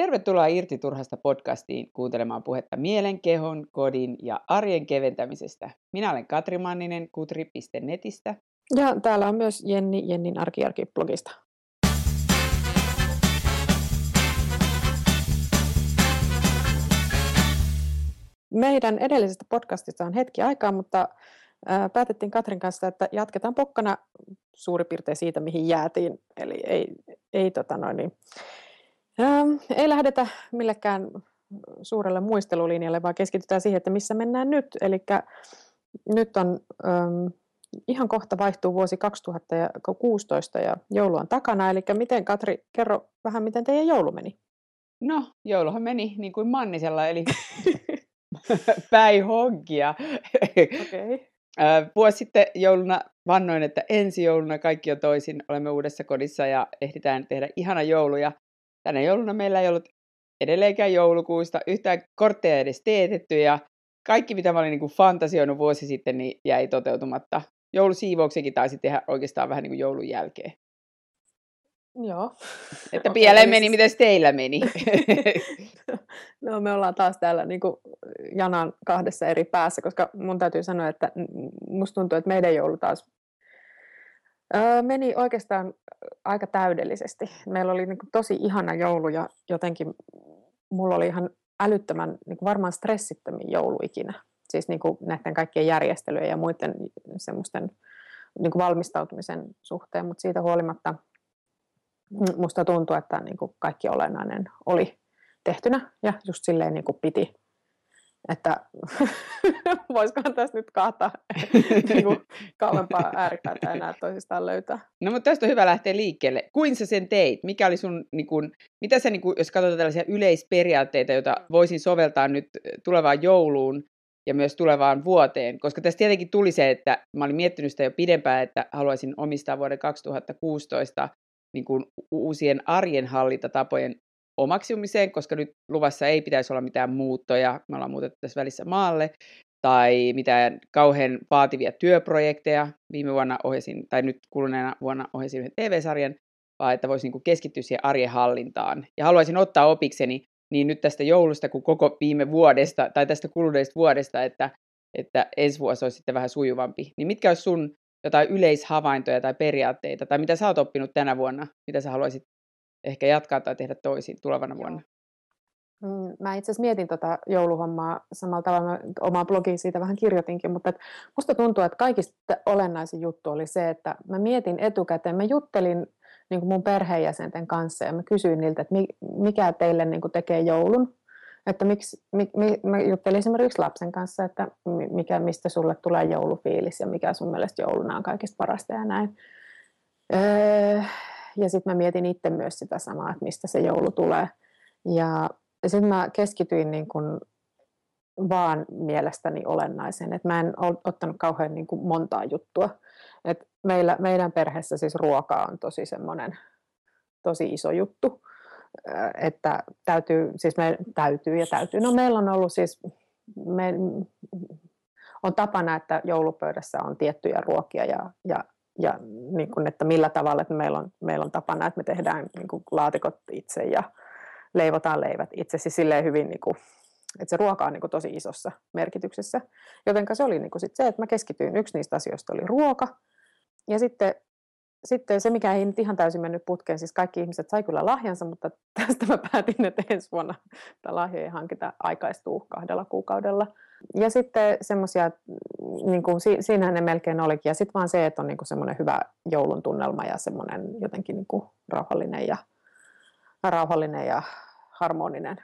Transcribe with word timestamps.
Tervetuloa 0.00 0.46
Irti 0.46 0.78
Turhasta 0.78 1.16
podcastiin 1.16 1.90
kuuntelemaan 1.92 2.42
puhetta 2.42 2.76
mielen, 2.76 3.20
kehon, 3.20 3.66
kodin 3.70 4.16
ja 4.22 4.40
arjen 4.48 4.86
keventämisestä. 4.86 5.70
Minä 5.92 6.10
olen 6.10 6.26
Katri 6.26 6.58
Manninen 6.58 7.08
kutri.netistä. 7.12 8.34
Ja 8.76 9.00
täällä 9.00 9.28
on 9.28 9.34
myös 9.34 9.62
Jenni 9.66 10.08
Jennin 10.08 10.38
arkiarki-blogista. 10.38 11.30
Meidän 18.50 18.98
edellisestä 18.98 19.44
podcastista 19.48 20.04
on 20.04 20.12
hetki 20.12 20.42
aikaa, 20.42 20.72
mutta 20.72 21.08
päätettiin 21.92 22.30
Katrin 22.30 22.58
kanssa, 22.60 22.86
että 22.86 23.08
jatketaan 23.12 23.54
pokkana 23.54 23.96
suurin 24.54 24.86
piirtein 24.86 25.16
siitä, 25.16 25.40
mihin 25.40 25.68
jäätiin. 25.68 26.22
Eli 26.36 26.60
ei, 26.66 26.86
ei 27.32 27.50
tota 27.50 27.76
noin, 27.76 27.96
niin, 27.96 28.12
Ähm, 29.20 29.50
ei 29.76 29.88
lähdetä 29.88 30.26
millekään 30.52 31.10
suurelle 31.82 32.20
muistelulinjalle, 32.20 33.02
vaan 33.02 33.14
keskitytään 33.14 33.60
siihen, 33.60 33.76
että 33.76 33.90
missä 33.90 34.14
mennään 34.14 34.50
nyt. 34.50 34.66
Eli 34.80 34.98
nyt 36.14 36.36
on 36.36 36.60
ähm, 36.86 37.26
ihan 37.88 38.08
kohta 38.08 38.38
vaihtuu 38.38 38.74
vuosi 38.74 38.96
2016 38.96 40.58
ja 40.58 40.76
joulu 40.90 41.16
on 41.16 41.28
takana. 41.28 41.70
Eli 41.70 41.82
miten 41.98 42.24
Katri, 42.24 42.64
kerro 42.72 43.08
vähän, 43.24 43.42
miten 43.42 43.64
teidän 43.64 43.86
joulu 43.86 44.12
meni? 44.12 44.38
No, 45.00 45.24
jouluhan 45.44 45.82
meni 45.82 46.14
niin 46.18 46.32
kuin 46.32 46.48
Mannisella, 46.48 47.06
eli 47.08 47.24
päihonkia. 48.90 49.94
Okay. 50.56 51.18
Vuosi 51.96 52.18
sitten 52.18 52.46
jouluna 52.54 53.00
vannoin, 53.26 53.62
että 53.62 53.84
ensi 53.88 54.22
jouluna 54.22 54.58
kaikki 54.58 54.92
on 54.92 55.00
toisin. 55.00 55.42
Olemme 55.48 55.70
uudessa 55.70 56.04
kodissa 56.04 56.46
ja 56.46 56.66
ehditään 56.80 57.26
tehdä 57.26 57.48
ihana 57.56 57.82
jouluja 57.82 58.32
tänä 58.82 59.00
jouluna 59.00 59.34
meillä 59.34 59.60
ei 59.60 59.68
ollut 59.68 59.88
edelleenkään 60.40 60.92
joulukuusta 60.92 61.60
yhtään 61.66 62.02
kortteja 62.14 62.60
edes 62.60 62.82
teetetty 62.84 63.40
ja 63.40 63.58
kaikki, 64.06 64.34
mitä 64.34 64.52
mä 64.52 64.58
olin 64.58 64.70
niin 64.70 64.80
kuin 64.80 64.92
fantasioinut 64.92 65.58
vuosi 65.58 65.86
sitten, 65.86 66.18
niin 66.18 66.40
jäi 66.44 66.68
toteutumatta. 66.68 67.42
Joulusiivouksenkin 67.72 68.54
taisi 68.54 68.78
tehdä 68.78 69.02
oikeastaan 69.08 69.48
vähän 69.48 69.62
niin 69.62 69.70
kuin 69.70 69.78
joulun 69.78 70.08
jälkeen. 70.08 70.52
Joo. 71.94 72.34
Että 72.92 73.10
pieleen 73.14 73.48
meni, 73.48 73.66
siis 73.66 73.70
miten 73.70 73.98
teillä 73.98 74.32
meni? 74.32 74.60
no 76.44 76.60
me 76.60 76.72
ollaan 76.72 76.94
taas 76.94 77.18
täällä 77.18 77.44
niin 77.44 77.60
kuin 77.60 77.76
janan 78.36 78.72
kahdessa 78.86 79.26
eri 79.26 79.44
päässä, 79.44 79.82
koska 79.82 80.10
mun 80.14 80.38
täytyy 80.38 80.62
sanoa, 80.62 80.88
että 80.88 81.12
musta 81.68 82.00
tuntuu, 82.00 82.18
että 82.18 82.28
meidän 82.28 82.54
joulu 82.54 82.76
taas 82.76 83.04
Meni 84.82 85.14
oikeastaan 85.16 85.74
aika 86.24 86.46
täydellisesti. 86.46 87.30
Meillä 87.46 87.72
oli 87.72 87.86
niin 87.86 87.98
kuin 87.98 88.10
tosi 88.12 88.34
ihana 88.40 88.74
joulu 88.74 89.08
ja 89.08 89.28
jotenkin 89.50 89.94
mulla 90.70 90.96
oli 90.96 91.06
ihan 91.06 91.30
älyttömän 91.60 92.18
niin 92.26 92.36
kuin 92.36 92.46
varmaan 92.46 92.72
stressittömin 92.72 93.50
joulu 93.50 93.78
ikinä. 93.82 94.12
Siis 94.50 94.68
niin 94.68 94.80
kuin 94.80 94.98
näiden 95.00 95.34
kaikkien 95.34 95.66
järjestelyjen 95.66 96.30
ja 96.30 96.36
muiden 96.36 96.74
semmoisten 97.16 97.70
niin 98.38 98.50
kuin 98.50 98.62
valmistautumisen 98.62 99.44
suhteen, 99.62 100.06
mutta 100.06 100.22
siitä 100.22 100.42
huolimatta 100.42 100.94
musta 102.36 102.64
tuntuu, 102.64 102.96
että 102.96 103.20
niin 103.20 103.36
kuin 103.36 103.54
kaikki 103.58 103.88
olennainen 103.88 104.44
oli 104.66 104.98
tehtynä 105.44 105.90
ja 106.02 106.12
just 106.26 106.44
silleen 106.44 106.74
niin 106.74 106.84
kuin 106.84 106.98
piti 107.00 107.39
että 108.28 108.56
voisikohan 109.94 110.34
tässä 110.34 110.58
nyt 110.58 110.70
kahta 110.70 111.10
niin 111.88 112.04
kuin, 112.04 112.18
kauempaa 112.56 113.12
ääripäätä 113.16 113.72
enää 113.72 113.94
toisistaan 114.00 114.46
löytää. 114.46 114.78
No 115.04 115.10
mutta 115.10 115.30
tästä 115.30 115.46
on 115.46 115.50
hyvä 115.50 115.66
lähteä 115.66 115.96
liikkeelle. 115.96 116.50
Kuin 116.52 116.76
sä 116.76 116.86
sen 116.86 117.08
teit? 117.08 117.40
Mikä 117.44 117.66
oli 117.66 117.76
sun, 117.76 118.04
niin 118.12 118.26
kuin, 118.26 118.50
mitä 118.80 118.98
sä, 118.98 119.10
niin 119.10 119.20
kuin, 119.20 119.34
jos 119.38 119.50
katsotaan 119.50 119.78
tällaisia 119.78 120.04
yleisperiaatteita, 120.08 121.12
joita 121.12 121.34
voisin 121.52 121.80
soveltaa 121.80 122.28
nyt 122.28 122.48
tulevaan 122.84 123.22
jouluun 123.22 123.84
ja 124.28 124.34
myös 124.34 124.56
tulevaan 124.56 125.04
vuoteen? 125.04 125.58
Koska 125.58 125.80
tässä 125.80 125.98
tietenkin 125.98 126.30
tuli 126.30 126.52
se, 126.52 126.70
että 126.70 127.06
mä 127.16 127.24
olin 127.24 127.36
miettinyt 127.36 127.70
sitä 127.70 127.84
jo 127.84 127.90
pidempään, 127.90 128.42
että 128.42 128.66
haluaisin 128.72 129.14
omistaa 129.16 129.58
vuoden 129.58 129.78
2016 129.78 131.08
niin 131.54 131.64
kuin 131.64 131.84
uusien 132.10 132.60
arjen 132.68 133.06
hallintatapojen 133.06 133.96
omaksumiseen, 134.42 135.12
koska 135.12 135.36
nyt 135.36 135.50
luvassa 135.68 136.06
ei 136.06 136.22
pitäisi 136.22 136.52
olla 136.52 136.60
mitään 136.60 136.90
muuttoja, 136.90 137.60
me 137.68 137.76
ollaan 137.76 137.90
muutettu 137.90 138.18
tässä 138.20 138.40
välissä 138.40 138.64
maalle, 138.64 139.10
tai 139.66 140.12
mitään 140.12 140.58
kauhean 140.74 141.18
vaativia 141.30 141.72
työprojekteja. 141.72 142.68
Viime 142.92 143.12
vuonna 143.12 143.38
ohjasin, 143.44 143.86
tai 143.88 144.02
nyt 144.02 144.18
kuluneena 144.32 144.76
vuonna 144.80 145.08
ohjasin 145.12 145.40
yhden 145.40 145.52
TV-sarjan, 145.56 146.14
vaan 146.58 146.74
että 146.74 146.88
voisi 146.88 147.08
niin 147.08 147.22
keskittyä 147.22 147.62
siihen 147.62 147.84
arjen 147.84 148.10
hallintaan. 148.10 148.86
Ja 148.98 149.04
haluaisin 149.04 149.36
ottaa 149.36 149.66
opikseni 149.66 150.24
niin 150.52 150.66
nyt 150.66 150.80
tästä 150.80 151.02
joulusta 151.02 151.48
kuin 151.48 151.64
koko 151.64 151.96
viime 152.00 152.30
vuodesta, 152.30 152.90
tai 152.94 153.06
tästä 153.06 153.28
kuluneesta 153.28 153.72
vuodesta, 153.74 154.24
että, 154.24 154.50
että 154.98 155.26
ensi 155.36 155.58
vuosi 155.58 155.84
olisi 155.84 155.96
sitten 155.96 156.14
vähän 156.14 156.28
sujuvampi. 156.28 156.92
Niin 156.96 157.06
mitkä 157.06 157.30
olisi 157.30 157.42
sun 157.42 157.74
jotain 158.04 158.28
yleishavaintoja 158.28 159.20
tai 159.20 159.34
periaatteita, 159.34 160.06
tai 160.06 160.18
mitä 160.18 160.36
sä 160.36 160.46
oot 160.46 160.58
oppinut 160.58 160.90
tänä 160.94 161.16
vuonna, 161.16 161.46
mitä 161.70 161.80
sä 161.80 161.90
haluaisit 161.90 162.22
ehkä 162.84 163.06
jatkaa 163.06 163.40
tai 163.40 163.56
tehdä 163.56 163.74
toisin 163.74 164.16
tulevana 164.22 164.56
vuonna? 164.56 164.82
Mm, 165.82 166.16
mä 166.20 166.34
itse 166.34 166.50
asiassa 166.50 166.60
mietin 166.60 166.88
tuota 166.88 167.18
jouluhommaa 167.26 168.00
samalla 168.12 168.42
tavalla, 168.42 168.70
mä 168.70 168.78
omaan 169.00 169.26
blogiin 169.26 169.58
siitä 169.58 169.80
vähän 169.80 169.96
kirjoitinkin, 169.96 170.50
mutta 170.50 170.70
et 170.70 170.78
musta 171.16 171.34
tuntuu, 171.34 171.64
että 171.64 171.76
kaikista 171.76 172.36
olennaisin 172.46 173.00
juttu 173.00 173.30
oli 173.30 173.46
se, 173.46 173.68
että 173.68 173.94
mä 174.08 174.18
mietin 174.18 174.58
etukäteen, 174.58 175.16
mä 175.16 175.24
juttelin 175.24 175.86
niin 176.30 176.46
mun 176.46 176.62
perheenjäsenten 176.62 177.46
kanssa 177.46 177.84
ja 177.84 177.92
mä 177.92 178.02
kysyin 178.02 178.40
niiltä, 178.40 178.62
että 178.62 178.74
mikä 179.00 179.52
teille 179.52 179.84
niin 179.84 180.00
tekee 180.12 180.40
joulun. 180.40 180.94
Että 181.46 181.64
miksi, 181.64 182.02
mi, 182.12 182.30
mi, 182.36 182.60
mä 182.62 182.80
juttelin 182.80 183.18
esimerkiksi 183.18 183.58
lapsen 183.58 183.92
kanssa, 183.92 184.24
että 184.24 184.48
mikä, 184.90 185.18
mistä 185.18 185.48
sulle 185.48 185.74
tulee 185.74 186.04
joulufiilis 186.04 186.80
ja 186.80 186.86
mikä 186.86 187.12
sun 187.12 187.30
mielestä 187.30 187.62
jouluna 187.62 187.96
on 187.96 188.02
kaikista 188.02 188.34
parasta 188.38 188.72
ja 188.72 188.84
näin. 188.84 189.16
Öö, 190.14 190.82
ja 191.40 191.48
sitten 191.48 191.72
mä 191.72 191.76
mietin 191.76 192.06
itse 192.06 192.30
myös 192.30 192.58
sitä 192.58 192.78
samaa, 192.78 193.10
että 193.10 193.24
mistä 193.24 193.48
se 193.48 193.60
joulu 193.60 193.90
tulee. 193.90 194.28
Ja 194.94 195.30
sitten 195.66 195.88
mä 195.88 196.10
keskityin 196.12 196.70
niin 196.70 196.88
kun 196.88 197.20
vaan 198.28 198.66
mielestäni 198.70 199.42
olennaisen, 199.46 200.12
että 200.12 200.28
mä 200.28 200.40
en 200.40 200.54
ottanut 200.84 201.16
kauhean 201.18 201.54
niin 201.54 201.66
kuin 201.66 201.86
montaa 201.86 202.24
juttua. 202.24 202.70
Et 203.24 203.48
meillä, 203.64 203.96
meidän 203.98 204.32
perheessä 204.32 204.76
siis 204.76 204.94
ruoka 204.94 205.46
on 205.50 205.58
tosi 205.58 205.86
semmoinen 205.86 206.38
tosi 207.22 207.52
iso 207.52 207.70
juttu, 207.70 208.22
että 209.14 209.62
täytyy, 209.84 210.32
siis 210.36 210.56
me 210.56 210.76
täytyy 210.94 211.36
ja 211.36 211.46
täytyy. 211.46 211.80
No 211.80 211.92
meillä 211.92 212.18
on 212.18 212.28
ollut 212.28 212.52
siis, 212.52 212.80
me, 213.46 213.74
on 215.22 215.34
tapana, 215.34 215.76
että 215.76 216.00
joulupöydässä 216.04 216.78
on 216.82 216.96
tiettyjä 216.96 217.40
ruokia 217.40 217.84
ja, 217.84 218.10
ja 218.24 218.44
ja 218.82 218.98
niin 219.32 219.50
kuin, 219.50 219.66
että 219.66 219.84
millä 219.84 220.10
tavalla, 220.10 220.42
että 220.42 220.54
meillä 220.54 220.78
on, 220.78 220.88
meillä 221.00 221.24
on 221.24 221.30
tapana, 221.30 221.66
että 221.66 221.78
me 221.78 221.84
tehdään 221.84 222.26
niin 222.36 222.48
kuin 222.48 222.62
laatikot 222.70 223.18
itse 223.32 223.62
ja 223.62 223.82
leivotaan 224.54 225.00
leivät 225.00 225.30
itse, 225.32 225.58
siis 225.58 225.76
silleen 225.76 226.04
hyvin, 226.04 226.28
niin 226.28 226.40
kuin, 226.40 226.56
että 227.20 227.30
se 227.30 227.36
ruoka 227.36 227.66
on 227.66 227.72
niin 227.72 227.80
kuin 227.80 227.90
tosi 227.90 228.08
isossa 228.08 228.52
merkityksessä. 228.72 229.40
Joten 229.86 230.06
se 230.12 230.24
oli 230.24 230.38
niin 230.38 230.50
kuin 230.50 230.60
sit 230.60 230.76
se, 230.76 230.86
että 230.86 231.02
mä 231.02 231.06
keskityin, 231.06 231.56
yksi 231.56 231.78
niistä 231.78 231.96
asioista 231.96 232.32
oli 232.32 232.46
ruoka, 232.46 232.88
ja 233.68 233.78
sitten 233.78 234.14
sitten 234.84 235.20
se, 235.20 235.30
mikä 235.30 235.54
ei 235.54 235.64
nyt 235.64 235.78
ihan 235.78 235.96
täysin 235.96 236.20
mennyt 236.20 236.44
putkeen, 236.46 236.78
siis 236.78 236.92
kaikki 236.92 237.20
ihmiset 237.20 237.50
sai 237.50 237.62
kyllä 237.62 237.86
lahjansa, 237.86 238.24
mutta 238.24 238.50
tästä 238.74 239.06
mä 239.06 239.18
päätin, 239.32 239.64
että 239.64 239.82
ensi 239.90 240.08
vuonna 240.12 240.34
tämä 240.82 240.94
lahjojen 240.94 241.32
hankinta 241.32 241.72
aikaistuu 241.82 242.40
kahdella 242.40 242.84
kuukaudella. 242.84 243.46
Ja 243.94 244.10
sitten 244.10 244.56
semmoisia, 244.60 245.10
niin 245.86 246.02
kuin, 246.02 246.20
siinähän 246.40 246.74
ne 246.74 246.80
melkein 246.80 247.20
olikin. 247.20 247.50
Ja 247.50 247.54
sitten 247.54 247.74
vaan 247.74 247.88
se, 247.88 248.06
että 248.06 248.22
on 248.22 248.28
niin 248.28 248.36
kuin 248.38 248.48
semmoinen 248.48 248.76
hyvä 248.78 249.00
joulun 249.26 249.62
tunnelma 249.62 250.04
ja 250.04 250.18
semmoinen 250.18 250.80
jotenkin 250.80 251.16
niin 251.16 251.26
kuin 251.28 251.42
rauhallinen, 251.68 252.26
ja, 252.26 252.36
rauhallinen 253.42 254.06
ja 254.06 254.22
harmoninen 254.70 255.36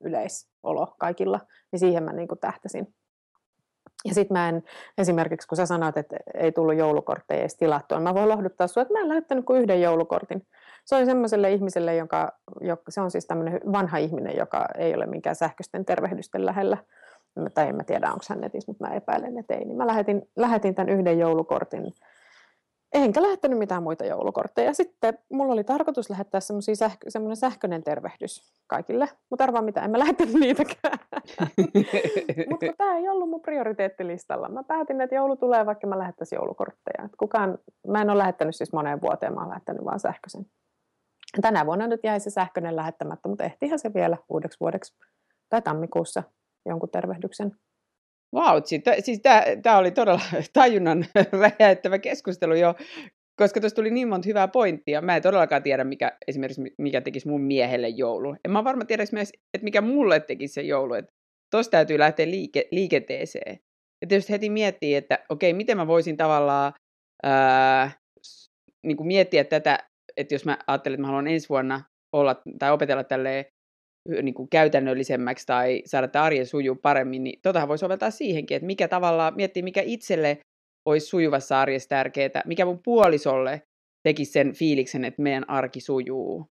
yleisolo 0.00 0.94
kaikilla. 0.98 1.40
Niin 1.72 1.80
siihen 1.80 2.02
mä 2.02 2.12
niin 2.12 2.28
kuin 2.28 2.38
tähtäsin. 2.38 2.94
Ja 4.04 4.14
sitten 4.14 4.34
mä 4.34 4.48
en, 4.48 4.62
esimerkiksi 4.98 5.48
kun 5.48 5.56
sä 5.56 5.66
sanoit, 5.66 5.96
että 5.96 6.16
ei 6.34 6.52
tullut 6.52 6.76
joulukortteja 6.76 7.40
edes 7.40 7.56
tilattua, 7.56 8.00
mä 8.00 8.14
voin 8.14 8.28
lohduttaa 8.28 8.66
sinua, 8.66 8.82
että 8.82 8.94
mä 8.94 9.00
en 9.00 9.08
lähettänyt 9.08 9.44
kuin 9.44 9.62
yhden 9.62 9.82
joulukortin. 9.82 10.46
Se 10.84 10.96
on 10.96 11.06
semmoiselle 11.06 11.52
ihmiselle, 11.52 11.96
joka, 11.96 12.32
se 12.88 13.00
on 13.00 13.10
siis 13.10 13.26
tämmöinen 13.26 13.60
vanha 13.72 13.98
ihminen, 13.98 14.36
joka 14.36 14.66
ei 14.78 14.94
ole 14.94 15.06
minkään 15.06 15.36
sähköisten 15.36 15.84
tervehdysten 15.84 16.46
lähellä. 16.46 16.76
Tai 17.54 17.68
en 17.68 17.76
mä 17.76 17.84
tiedä, 17.84 18.06
onko 18.06 18.24
hän 18.28 18.40
netissä, 18.40 18.70
mutta 18.70 18.88
mä 18.88 18.94
epäilen, 18.94 19.38
että 19.38 19.54
ei. 19.54 19.64
Niin 19.64 19.76
mä 19.76 19.86
lähetin, 19.86 20.22
lähetin 20.36 20.74
tämän 20.74 20.88
yhden 20.88 21.18
joulukortin 21.18 21.92
enkä 22.94 23.22
lähettänyt 23.22 23.58
mitään 23.58 23.82
muita 23.82 24.04
joulukortteja. 24.04 24.74
Sitten 24.74 25.18
mulla 25.32 25.52
oli 25.52 25.64
tarkoitus 25.64 26.10
lähettää 26.10 26.40
sähkö, 26.74 27.10
semmoinen 27.10 27.36
sähköinen 27.36 27.82
tervehdys 27.82 28.42
kaikille, 28.66 29.08
mutta 29.30 29.44
arvaa 29.44 29.62
mitä, 29.62 29.80
en 29.80 29.90
mä 29.90 29.98
lähettänyt 29.98 30.34
niitäkään. 30.34 30.98
mutta 32.50 32.66
tämä 32.78 32.96
ei 32.96 33.08
ollut 33.08 33.30
mun 33.30 33.40
prioriteettilistalla. 33.40 34.48
Mä 34.48 34.62
päätin, 34.62 35.00
että 35.00 35.14
joulu 35.14 35.36
tulee, 35.36 35.66
vaikka 35.66 35.86
mä 35.86 35.98
lähettäisin 35.98 36.36
joulukortteja. 36.36 37.04
Et 37.04 37.16
kukaan, 37.18 37.58
mä 37.86 38.02
en 38.02 38.10
ole 38.10 38.18
lähettänyt 38.18 38.56
siis 38.56 38.72
moneen 38.72 39.00
vuoteen, 39.00 39.34
mä 39.34 39.40
oon 39.40 39.48
lähettänyt 39.48 39.84
vaan 39.84 40.00
sähköisen. 40.00 40.46
Tänä 41.42 41.66
vuonna 41.66 41.86
nyt 41.86 42.00
jäi 42.04 42.20
se 42.20 42.30
sähköinen 42.30 42.76
lähettämättä, 42.76 43.28
mutta 43.28 43.44
ehtihän 43.44 43.78
se 43.78 43.94
vielä 43.94 44.16
uudeksi 44.28 44.60
vuodeksi 44.60 44.96
tai 45.48 45.62
tammikuussa 45.62 46.22
jonkun 46.66 46.90
tervehdyksen. 46.90 47.52
Vau, 48.34 48.54
wow, 48.54 48.62
siis 49.00 49.20
tämä 49.62 49.78
oli 49.78 49.90
todella 49.90 50.20
tajunnan 50.52 51.04
räjäyttävä 51.42 51.98
keskustelu 51.98 52.54
jo, 52.54 52.74
koska 53.36 53.60
tuossa 53.60 53.76
tuli 53.76 53.90
niin 53.90 54.08
monta 54.08 54.28
hyvää 54.28 54.48
pointtia. 54.48 55.00
Mä 55.00 55.16
en 55.16 55.22
todellakaan 55.22 55.62
tiedä, 55.62 55.84
mikä 55.84 56.18
esimerkiksi 56.28 56.62
mikä 56.78 57.00
tekisi 57.00 57.28
mun 57.28 57.40
miehelle 57.40 57.88
joulu. 57.88 58.36
En 58.44 58.50
mä 58.50 58.64
varma 58.64 58.84
tiedä 58.84 59.02
että 59.54 59.64
mikä 59.64 59.80
mulle 59.80 60.20
tekisi 60.20 60.54
se 60.54 60.62
joulu. 60.62 60.94
Tuossa 61.50 61.70
täytyy 61.70 61.98
lähteä 61.98 62.26
liike, 62.26 62.68
liikenteeseen. 62.70 63.58
Ja 64.02 64.08
tietysti 64.08 64.32
heti 64.32 64.50
miettii, 64.50 64.94
että 64.94 65.18
okei, 65.28 65.52
miten 65.52 65.76
mä 65.76 65.86
voisin 65.86 66.16
tavallaan 66.16 66.72
ää, 67.22 67.90
niin 68.86 68.96
kuin 68.96 69.06
miettiä 69.06 69.44
tätä, 69.44 69.78
että 70.16 70.34
jos 70.34 70.44
mä 70.44 70.58
ajattelen, 70.66 70.94
että 70.94 71.00
mä 71.02 71.06
haluan 71.06 71.26
ensi 71.26 71.48
vuonna 71.48 71.82
olla 72.12 72.42
tai 72.58 72.72
opetella 72.72 73.04
tälleen 73.04 73.44
niin 74.22 74.34
kuin 74.34 74.48
käytännöllisemmäksi 74.48 75.46
tai 75.46 75.82
saada 75.84 76.08
tämä 76.08 76.24
arjen 76.24 76.46
sujuu 76.46 76.76
paremmin, 76.76 77.24
niin 77.24 77.40
totahan 77.42 77.68
voi 77.68 77.78
soveltaa 77.78 78.10
siihenkin, 78.10 78.56
että 78.56 78.66
mikä 78.66 78.88
tavallaan, 78.88 79.36
miettii 79.36 79.62
mikä 79.62 79.82
itselle 79.84 80.38
olisi 80.86 81.06
sujuvassa 81.06 81.60
arjessa 81.60 81.88
tärkeää, 81.88 82.42
mikä 82.46 82.64
mun 82.64 82.80
puolisolle 82.84 83.62
tekisi 84.02 84.32
sen 84.32 84.52
fiiliksen, 84.52 85.04
että 85.04 85.22
meidän 85.22 85.50
arki 85.50 85.80
sujuu. 85.80 86.46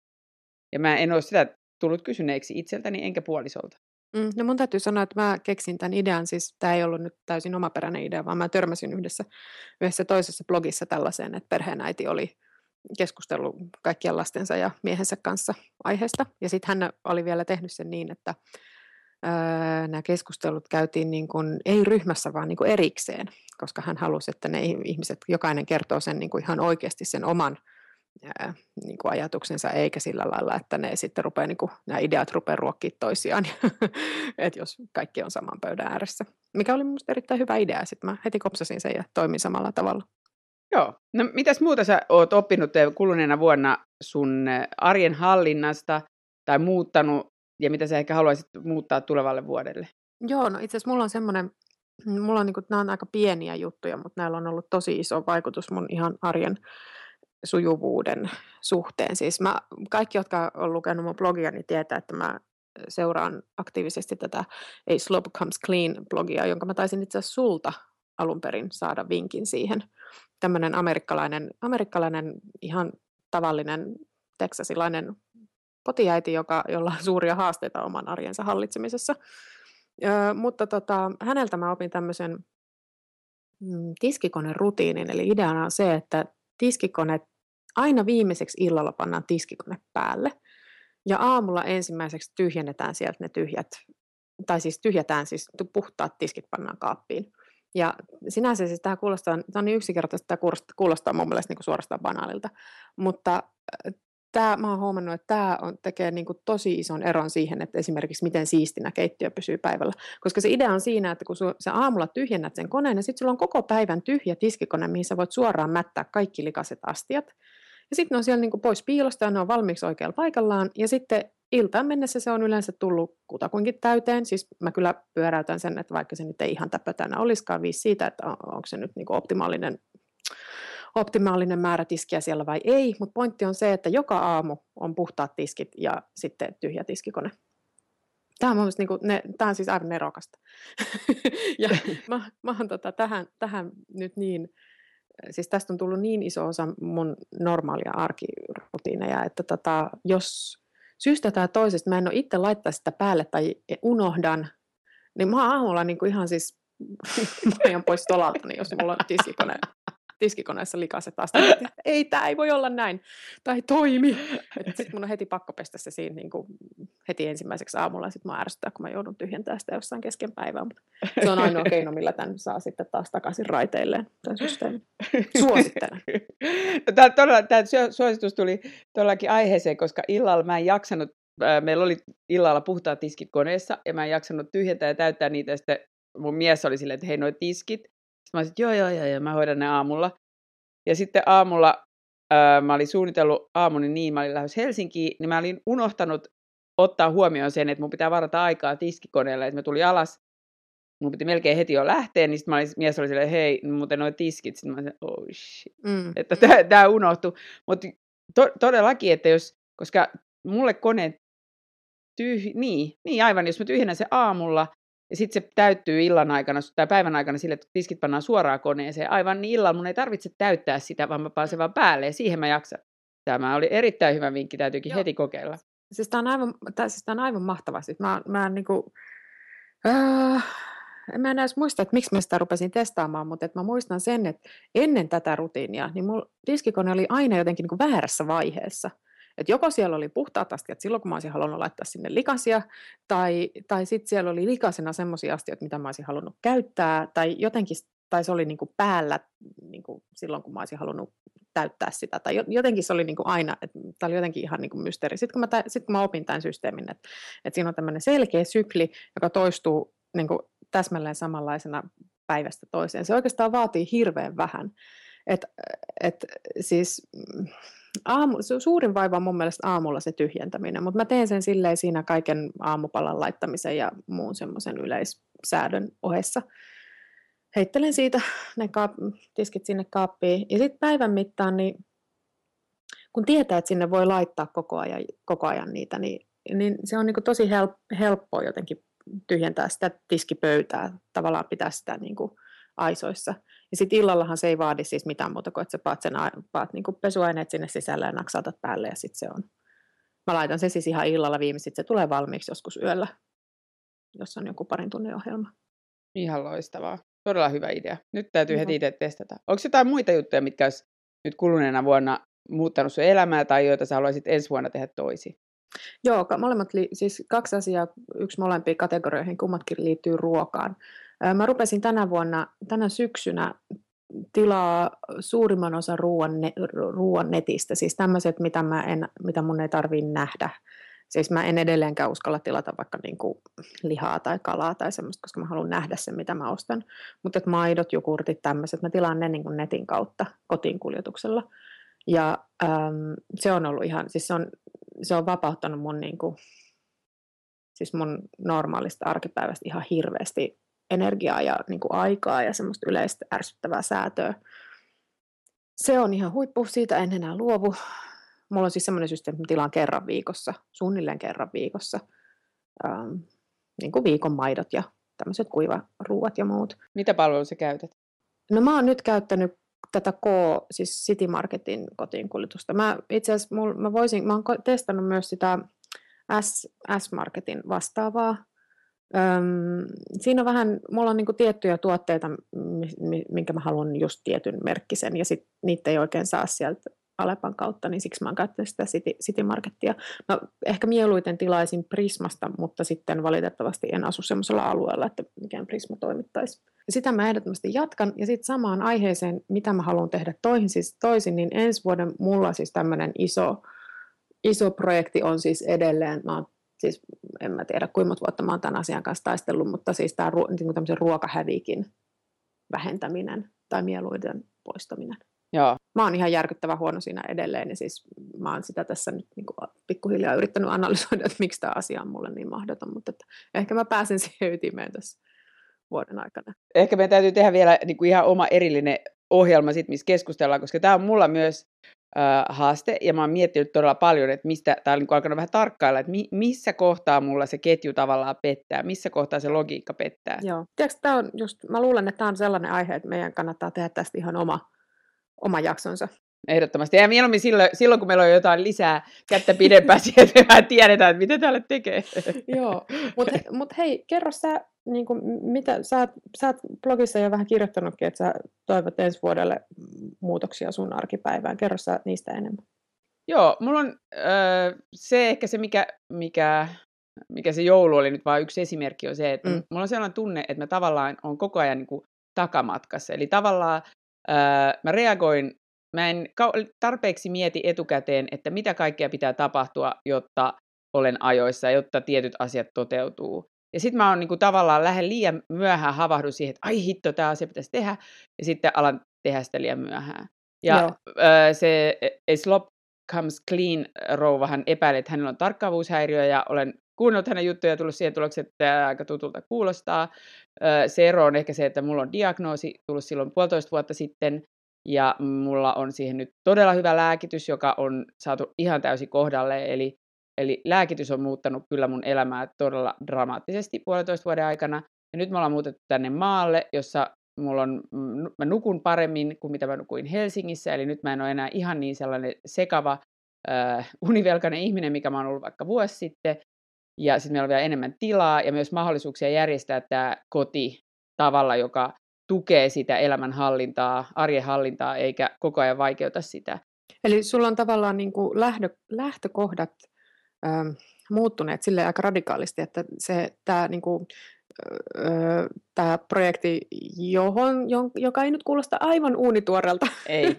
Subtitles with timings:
[0.73, 3.79] Ja mä en ole sitä tullut kysyneeksi itseltäni enkä puolisolta.
[4.17, 7.15] Mm, no mun täytyy sanoa, että mä keksin tämän idean, siis tämä ei ollut nyt
[7.27, 9.25] täysin omaperäinen idea, vaan mä törmäsin yhdessä,
[9.81, 12.31] yhdessä toisessa blogissa tällaiseen, että perheenäiti oli
[12.99, 15.55] keskustellut kaikkien lastensa ja miehensä kanssa
[15.85, 16.27] aiheesta.
[16.41, 18.35] Ja sitten hän oli vielä tehnyt sen niin, että
[19.23, 23.27] ää, nämä keskustelut käytiin niin kuin, ei ryhmässä, vaan niin kuin erikseen,
[23.59, 27.59] koska hän halusi, että ne ihmiset, jokainen kertoo sen niin kuin ihan oikeasti sen oman
[28.39, 28.55] ää,
[28.85, 32.57] niin kuin ajatuksensa, eikä sillä lailla, että ne sitten rupeaa, niin kuin, nämä ideat rupeaa
[32.57, 33.47] ruokkimaan toisiaan,
[34.39, 36.25] että jos kaikki on saman pöydän ääressä.
[36.57, 40.05] Mikä oli minusta erittäin hyvä idea, sitten mä heti kopsasin sen ja toimin samalla tavalla.
[40.73, 40.95] Joo.
[41.15, 44.47] No mitäs muuta sä oot oppinut kuluneena vuonna sun
[44.77, 46.01] arjen hallinnasta
[46.45, 47.27] tai muuttanut
[47.61, 49.89] ja mitä sä ehkä haluaisit muuttaa tulevalle vuodelle?
[50.21, 51.51] Joo, no itse asiassa mulla on semmoinen,
[52.07, 55.71] mulla on niinku, nämä on aika pieniä juttuja, mutta näillä on ollut tosi iso vaikutus
[55.71, 56.57] mun ihan arjen
[57.45, 58.31] sujuvuuden
[58.61, 59.17] suhteen.
[59.17, 59.57] Siis mä,
[59.91, 62.41] kaikki, jotka on lukenut mun blogia, niin tietää, että mä
[62.89, 64.45] seuraan aktiivisesti tätä
[64.91, 67.73] A Slope Comes Clean blogia, jonka mä taisin itse asiassa sulta
[68.19, 69.83] alun perin saada vinkin siihen.
[70.41, 72.93] Tämmöinen amerikkalainen, amerikkalainen ihan
[73.31, 73.95] tavallinen
[74.39, 75.17] teksasilainen
[75.83, 79.15] kotiäiti, joka, jolla on suuria haasteita oman arjensa hallitsemisessa.
[80.05, 82.39] Ö, mutta tota, häneltä mä opin tämmöisen
[83.61, 86.25] mm, tiskikone-rutiinin, eli ideana on se, että
[86.59, 87.21] tiskikone,
[87.77, 90.33] aina viimeiseksi illalla pannaan tiskikone päälle,
[91.07, 93.69] ja aamulla ensimmäiseksi tyhjennetään sieltä ne tyhjät,
[94.47, 97.33] tai siis tyhjätään siis puhtaat tiskit pannaan kaappiin.
[97.75, 97.95] Ja
[98.29, 102.01] sinänsä siis tämä kuulostaa, tämä on niin yksinkertaisesti, tämä kuulostaa, kuulostaa mun mielestä niin suorastaan
[102.01, 102.49] banaalilta,
[102.97, 103.43] mutta
[104.33, 107.79] tämä, mä oon huomannut, että tämä on, tekee niin kuin tosi ison eron siihen, että
[107.79, 109.93] esimerkiksi miten siistinä keittiö pysyy päivällä.
[110.21, 113.33] Koska se idea on siinä, että kun sä aamulla tyhjennät sen koneen, niin sitten sulla
[113.33, 117.27] on koko päivän tyhjä tiskikone, mihin sä voit suoraan mättää kaikki likaset astiat.
[117.91, 120.71] Ja sitten ne on siellä niin kuin pois piilosta ja ne on valmiiksi oikealla paikallaan.
[120.79, 124.27] Ja sitten iltaan mennessä se on yleensä tullut kutakuinkin täyteen.
[124.27, 128.07] Siis mä kyllä pyöräytän sen, että vaikka se nyt ei ihan täpötänä olisikaan viisi siitä,
[128.07, 129.79] että onko se nyt niin optimaalinen
[130.95, 135.37] optimaalinen määrä tiskiä siellä vai ei, mutta pointti on se, että joka aamu on puhtaat
[135.37, 137.31] tiskit ja sitten tyhjä tiskikone.
[138.39, 140.39] Tämä on, mun niin kuin, ne, tämä on siis aivan nerokasta.
[141.59, 141.69] ja
[142.09, 144.49] mä, mä oon tota, tähän, tähän nyt niin,
[145.31, 150.60] siis tästä on tullut niin iso osa mun normaalia arkirutiineja, että tota, jos
[151.03, 154.49] syystä tai toisesta mä en ole itse laittaa sitä päälle tai unohdan,
[155.19, 156.59] niin mä oon aamulla niin kuin ihan siis
[157.47, 159.55] mä ajan pois tolalta, niin jos mulla on tiskikone
[160.21, 161.39] tiskikoneessa likaset asti.
[161.85, 163.03] ei, tämä ei voi olla näin.
[163.45, 164.17] Tai toimi.
[164.67, 166.47] Sitten mun on heti pakko pestä se siinä niin kuin
[167.09, 168.11] heti ensimmäiseksi aamulla.
[168.11, 170.65] Sitten mä ärsyttää, kun mä joudun tyhjentämään sitä jossain kesken päivää.
[170.65, 170.83] Mutta
[171.23, 174.83] se on ainoa keino, millä tämän saa sitten taas takaisin raiteilleen, tämän systeemin.
[175.41, 176.03] Suosittelen.
[176.95, 178.61] Tämä, todella, tämä suositus tuli
[178.93, 181.11] todellakin aiheeseen, koska illalla mä en jaksanut
[181.61, 181.97] meillä oli
[182.29, 185.51] illalla puhtaat tiskit koneessa ja mä en jaksanut tyhjentää ja täyttää niitä.
[185.51, 185.79] Ja sitten
[186.19, 187.81] mun mies oli silleen, että hei, noi tiskit,
[188.37, 190.11] mä olisin, joo, joo, joo, joo, mä hoidan ne aamulla.
[190.89, 191.83] Ja sitten aamulla
[192.31, 196.29] ää, mä olin suunnitellut aamuni niin, mä olin lähes Helsinkiin, niin mä olin unohtanut
[196.81, 200.21] ottaa huomioon sen, että mun pitää varata aikaa tiskikoneelle, että mä tulin alas,
[201.03, 204.57] mun piti melkein heti jo lähteä, niin sitten mies oli silleen, hei, muuten noin tiskit,
[204.57, 206.13] sitten mä olin, oh shit, mm.
[206.17, 206.37] että
[206.69, 207.33] tämä unohtui.
[207.67, 207.89] Mutta
[208.35, 210.09] to, todellakin, että jos, koska
[210.49, 211.15] mulle kone
[212.17, 214.69] tyh, niin, niin aivan, jos mä tyhjennän se aamulla,
[215.11, 219.11] ja sitten se täyttyy illan aikana tai päivän aikana sille, että tiskit pannaan suoraan koneeseen.
[219.11, 222.39] Aivan niin illalla mun ei tarvitse täyttää sitä, vaan mä pääsen vaan päälle ja siihen
[222.39, 222.79] mä jaksan.
[223.25, 224.99] Tämä oli erittäin hyvä vinkki, täytyykin Joo.
[224.99, 225.59] heti kokeilla.
[225.93, 227.83] Siis tämä on aivan, tää, siis tää on aivan mahtavaa.
[227.83, 228.83] Siis mä, mä niin kuin,
[229.87, 230.45] äh,
[231.19, 234.27] mä en edes muista, että miksi mä sitä rupesin testaamaan, mutta että mä muistan sen,
[234.27, 238.91] että ennen tätä rutiinia, niin mulla diskikone oli aina jotenkin niin kuin väärässä vaiheessa.
[239.41, 242.63] Et joko siellä oli puhtaat astiat silloin, kun mä olisin halunnut laittaa sinne likasia,
[243.09, 247.77] tai, tai sitten siellä oli likasena semmoisia astioita, mitä mä olisin halunnut käyttää, tai jotenkin
[248.11, 249.21] tai se oli niin kuin päällä
[249.63, 251.13] niin kuin silloin, kun mä olisin halunnut
[251.55, 252.19] pysäyttää sitä.
[252.19, 255.17] Tai jotenkin se oli niin kuin aina, että tämä oli jotenkin ihan niin kuin mysteeri.
[255.17, 257.09] Sitten kun, mä, sit kun mä opin tämän systeemin, että,
[257.45, 260.39] että siinä on tämmöinen selkeä sykli, joka toistuu niin kuin
[260.71, 261.83] täsmälleen samanlaisena
[262.27, 263.05] päivästä toiseen.
[263.05, 264.71] Se oikeastaan vaatii hirveän vähän.
[265.27, 265.45] Et,
[266.01, 266.25] et,
[266.61, 267.47] siis, mm,
[268.05, 272.03] aamu, suurin vaiva on mun mielestä aamulla se tyhjentäminen, mutta mä teen sen silleen siinä
[272.03, 276.43] kaiken aamupalan laittamisen ja muun semmoisen yleissäädön ohessa.
[277.57, 278.21] Heittelen siitä
[278.57, 281.75] ne kaap- tiskit sinne kaappiin ja sitten päivän mittaan, niin
[283.13, 287.07] kun tietää, että sinne voi laittaa koko ajan, koko ajan niitä, niin, niin se on
[287.07, 288.85] niin tosi help, helppoa jotenkin
[289.27, 292.31] tyhjentää sitä tiskipöytää, tavallaan pitää sitä niin kuin
[292.81, 293.35] aisoissa.
[293.71, 296.13] Ja sitten illallahan se ei vaadi siis mitään muuta kuin, että sä paat, sen,
[296.53, 299.43] paat niin kuin pesuaineet sinne sisälle ja naksautat päälle ja sitten se on.
[300.27, 303.07] Mä laitan sen siis ihan illalla viimein, sitten se tulee valmiiksi joskus yöllä,
[304.19, 305.51] jos on joku parin tunnin ohjelma.
[306.15, 306.99] Ihan loistavaa.
[307.25, 307.97] Todella hyvä idea.
[308.13, 308.61] Nyt täytyy Joo.
[308.61, 309.37] heti itse testata.
[309.47, 310.85] Onko jotain muita juttuja, mitkä olisi
[311.25, 315.39] nyt kuluneena vuonna muuttanut sun elämää tai joita sä haluaisit ensi vuonna tehdä toisin?
[316.05, 320.77] Joo, molemmat, li- siis kaksi asiaa, yksi molempiin kategorioihin, kummatkin liittyy ruokaan.
[321.35, 323.55] Mä rupesin tänä vuonna, tänä syksynä
[324.33, 326.53] tilaa suurimman osan ruoan, ne,
[326.93, 330.51] ruoan netistä, siis tämmöiset, mitä, mä en, mitä mun ei tarvii nähdä.
[331.09, 333.39] Siis mä en edelleenkään uskalla tilata vaikka niin kuin
[333.83, 336.85] lihaa tai kalaa tai semmoista, koska mä haluan nähdä sen, mitä mä ostan.
[337.23, 341.51] Mutta maidot, jogurtit, tämmöiset, mä tilaan ne niin kuin netin kautta kotiin kuljetuksella.
[342.07, 344.47] Ja äm, se on ollut ihan, siis se on,
[345.03, 346.37] se on vapauttanut mun, niin kuin,
[347.75, 350.61] siis mun normaalista arkipäivästä ihan hirveästi
[350.91, 354.35] energiaa ja niin kuin aikaa ja semmoista yleistä ärsyttävää säätöä.
[355.77, 357.75] Se on ihan huippu, siitä en enää luovu.
[358.49, 362.01] Mulla on siis semmoinen systeemi, että tilaan kerran viikossa, suunnilleen kerran viikossa,
[362.85, 363.15] ähm,
[363.81, 364.83] niin kuin viikon maidot ja
[365.17, 366.77] tämmöiset kuivaruuat ja muut.
[366.95, 367.91] Mitä palvelua sä käytät?
[368.51, 369.55] No mä oon nyt käyttänyt
[369.93, 370.25] tätä K,
[370.71, 372.75] siis City Marketin kotiinkuljetusta.
[372.75, 375.59] Mä itse asiassa mä voisin, mä oon testannut myös sitä
[376.41, 376.69] S,
[376.99, 378.37] S-Marketin vastaavaa.
[379.17, 379.87] Öm,
[380.21, 382.31] siinä on vähän, mulla on niinku tiettyjä tuotteita,
[383.33, 387.89] minkä mä haluan just tietyn merkkisen, ja sit niitä ei oikein saa sieltä Alepan kautta,
[387.89, 389.95] niin siksi mä oon käyttänyt sitä City, City Markettia.
[390.29, 395.97] No, ehkä mieluiten tilaisin Prismasta, mutta sitten valitettavasti en asu semmoisella alueella, että mikään Prisma
[396.01, 396.63] toimittaisi.
[396.89, 398.13] Sitä mä ehdottomasti jatkan.
[398.17, 402.53] Ja sitten samaan aiheeseen, mitä mä haluan tehdä toisin, siis toisin, niin ensi vuoden mulla
[402.53, 403.63] siis tämmöinen iso,
[404.45, 406.47] iso projekti on siis edelleen, mä oon
[406.81, 407.01] siis
[407.41, 410.31] en mä tiedä kuinka monta vuotta mä oon tämän asian kanssa taistellut, mutta siis tämä
[410.31, 411.87] niin tämmöisen ruokahävikin
[412.73, 415.17] vähentäminen tai mieluiden poistaminen.
[415.53, 415.77] Joo.
[415.95, 418.05] Mä oon ihan järkyttävän huono siinä edelleen ja siis
[418.39, 422.09] mä oon sitä tässä nyt niin kuin pikkuhiljaa yrittänyt analysoida, että miksi tämä asia on
[422.09, 425.19] mulle niin mahdoton, mutta että ehkä mä pääsen siihen ytimeen tässä
[425.91, 426.55] vuoden aikana.
[426.75, 428.99] Ehkä meidän täytyy tehdä vielä niin kuin ihan oma erillinen
[429.31, 431.67] ohjelma, sit, missä keskustellaan, koska tämä on mulla myös
[432.49, 436.01] haaste, ja mä oon miettinyt todella paljon, että mistä, tää on niin alkanut vähän tarkkailla,
[436.01, 440.39] että mi, missä kohtaa mulla se ketju tavallaan pettää, missä kohtaa se logiikka pettää.
[440.43, 440.65] Joo.
[440.77, 443.89] Tiedätkö, tää on just, mä luulen, että tämä on sellainen aihe, että meidän kannattaa tehdä
[443.89, 444.61] tästä ihan oma,
[445.41, 446.09] oma jaksonsa.
[446.49, 446.97] Ehdottomasti.
[446.97, 451.19] Ja mieluummin silloin, silloin, kun meillä on jotain lisää kättä pidempää että me tiedetään, että
[451.19, 452.05] mitä täällä tekee.
[452.49, 452.87] Joo,
[453.17, 456.09] mutta mut hei, kerro sä, niin kuin, mitä, sä,
[456.41, 458.35] sä oot blogissa jo vähän kirjoittanutkin, että sä
[458.67, 459.61] toivot ensi vuodelle
[460.21, 461.57] muutoksia sun arkipäivään.
[461.57, 462.65] Kerro sä niistä enemmän.
[463.29, 466.69] Joo, mulla on öö, se ehkä se, mikä, mikä,
[467.33, 469.63] mikä se joulu oli nyt vain yksi esimerkki, on se, että mm.
[469.71, 472.03] mulla on sellainen tunne, että mä tavallaan on koko ajan niin kuin
[472.41, 473.15] takamatkassa.
[473.15, 473.83] Eli tavallaan
[474.31, 474.37] öö,
[474.85, 475.55] mä reagoin
[475.97, 476.29] mä en
[476.81, 480.55] tarpeeksi mieti etukäteen, että mitä kaikkea pitää tapahtua, jotta
[480.97, 483.50] olen ajoissa, jotta tietyt asiat toteutuu.
[483.75, 487.29] Ja sitten mä oon niinku tavallaan lähden liian myöhään havahdu siihen, että ai hitto, tämä
[487.29, 487.97] asia pitäisi tehdä,
[488.39, 490.27] ja sitten alan tehdä sitä liian myöhään.
[490.67, 491.99] Ja äh, se
[492.35, 492.67] Slop
[493.13, 497.95] Comes Clean rouvahan epäilee, että hänellä on tarkkaavuushäiriö, ja olen kuunnellut hänen juttuja ja tullut
[497.95, 500.03] siihen tulokseen, että tämä aika tutulta kuulostaa.
[500.65, 504.43] Äh, se ero on ehkä se, että mulla on diagnoosi tullut silloin puolitoista vuotta sitten,
[504.89, 509.73] ja mulla on siihen nyt todella hyvä lääkitys, joka on saatu ihan täysin kohdalle.
[509.73, 509.95] Eli,
[510.41, 514.83] eli lääkitys on muuttanut kyllä mun elämää todella dramaattisesti puolitoista vuoden aikana.
[515.13, 517.83] Ja nyt me ollaan muutettu tänne maalle, jossa mulla on,
[518.39, 520.75] mä nukun paremmin kuin mitä mä nukuin Helsingissä.
[520.75, 522.99] Eli nyt mä en ole enää ihan niin sellainen sekava,
[523.51, 526.37] äh, univelkainen ihminen, mikä mä oon ollut vaikka vuosi sitten.
[527.01, 530.81] Ja sitten meillä on vielä enemmän tilaa ja myös mahdollisuuksia järjestää tämä koti
[531.17, 531.93] tavalla, joka
[532.29, 536.59] tukee sitä elämänhallintaa, arjen hallintaa, eikä koko ajan vaikeuta sitä.
[537.05, 538.41] Eli sulla on tavallaan niin kuin
[538.93, 539.71] lähtökohdat
[540.47, 540.69] ähm,
[541.11, 544.07] muuttuneet sille aika radikaalisti, että se, tämä niin kuin
[545.75, 546.61] tämä projekti,
[546.97, 547.67] johon,
[547.97, 549.87] joka ei nyt kuulosta aivan uunituorelta.
[550.07, 550.25] Ei.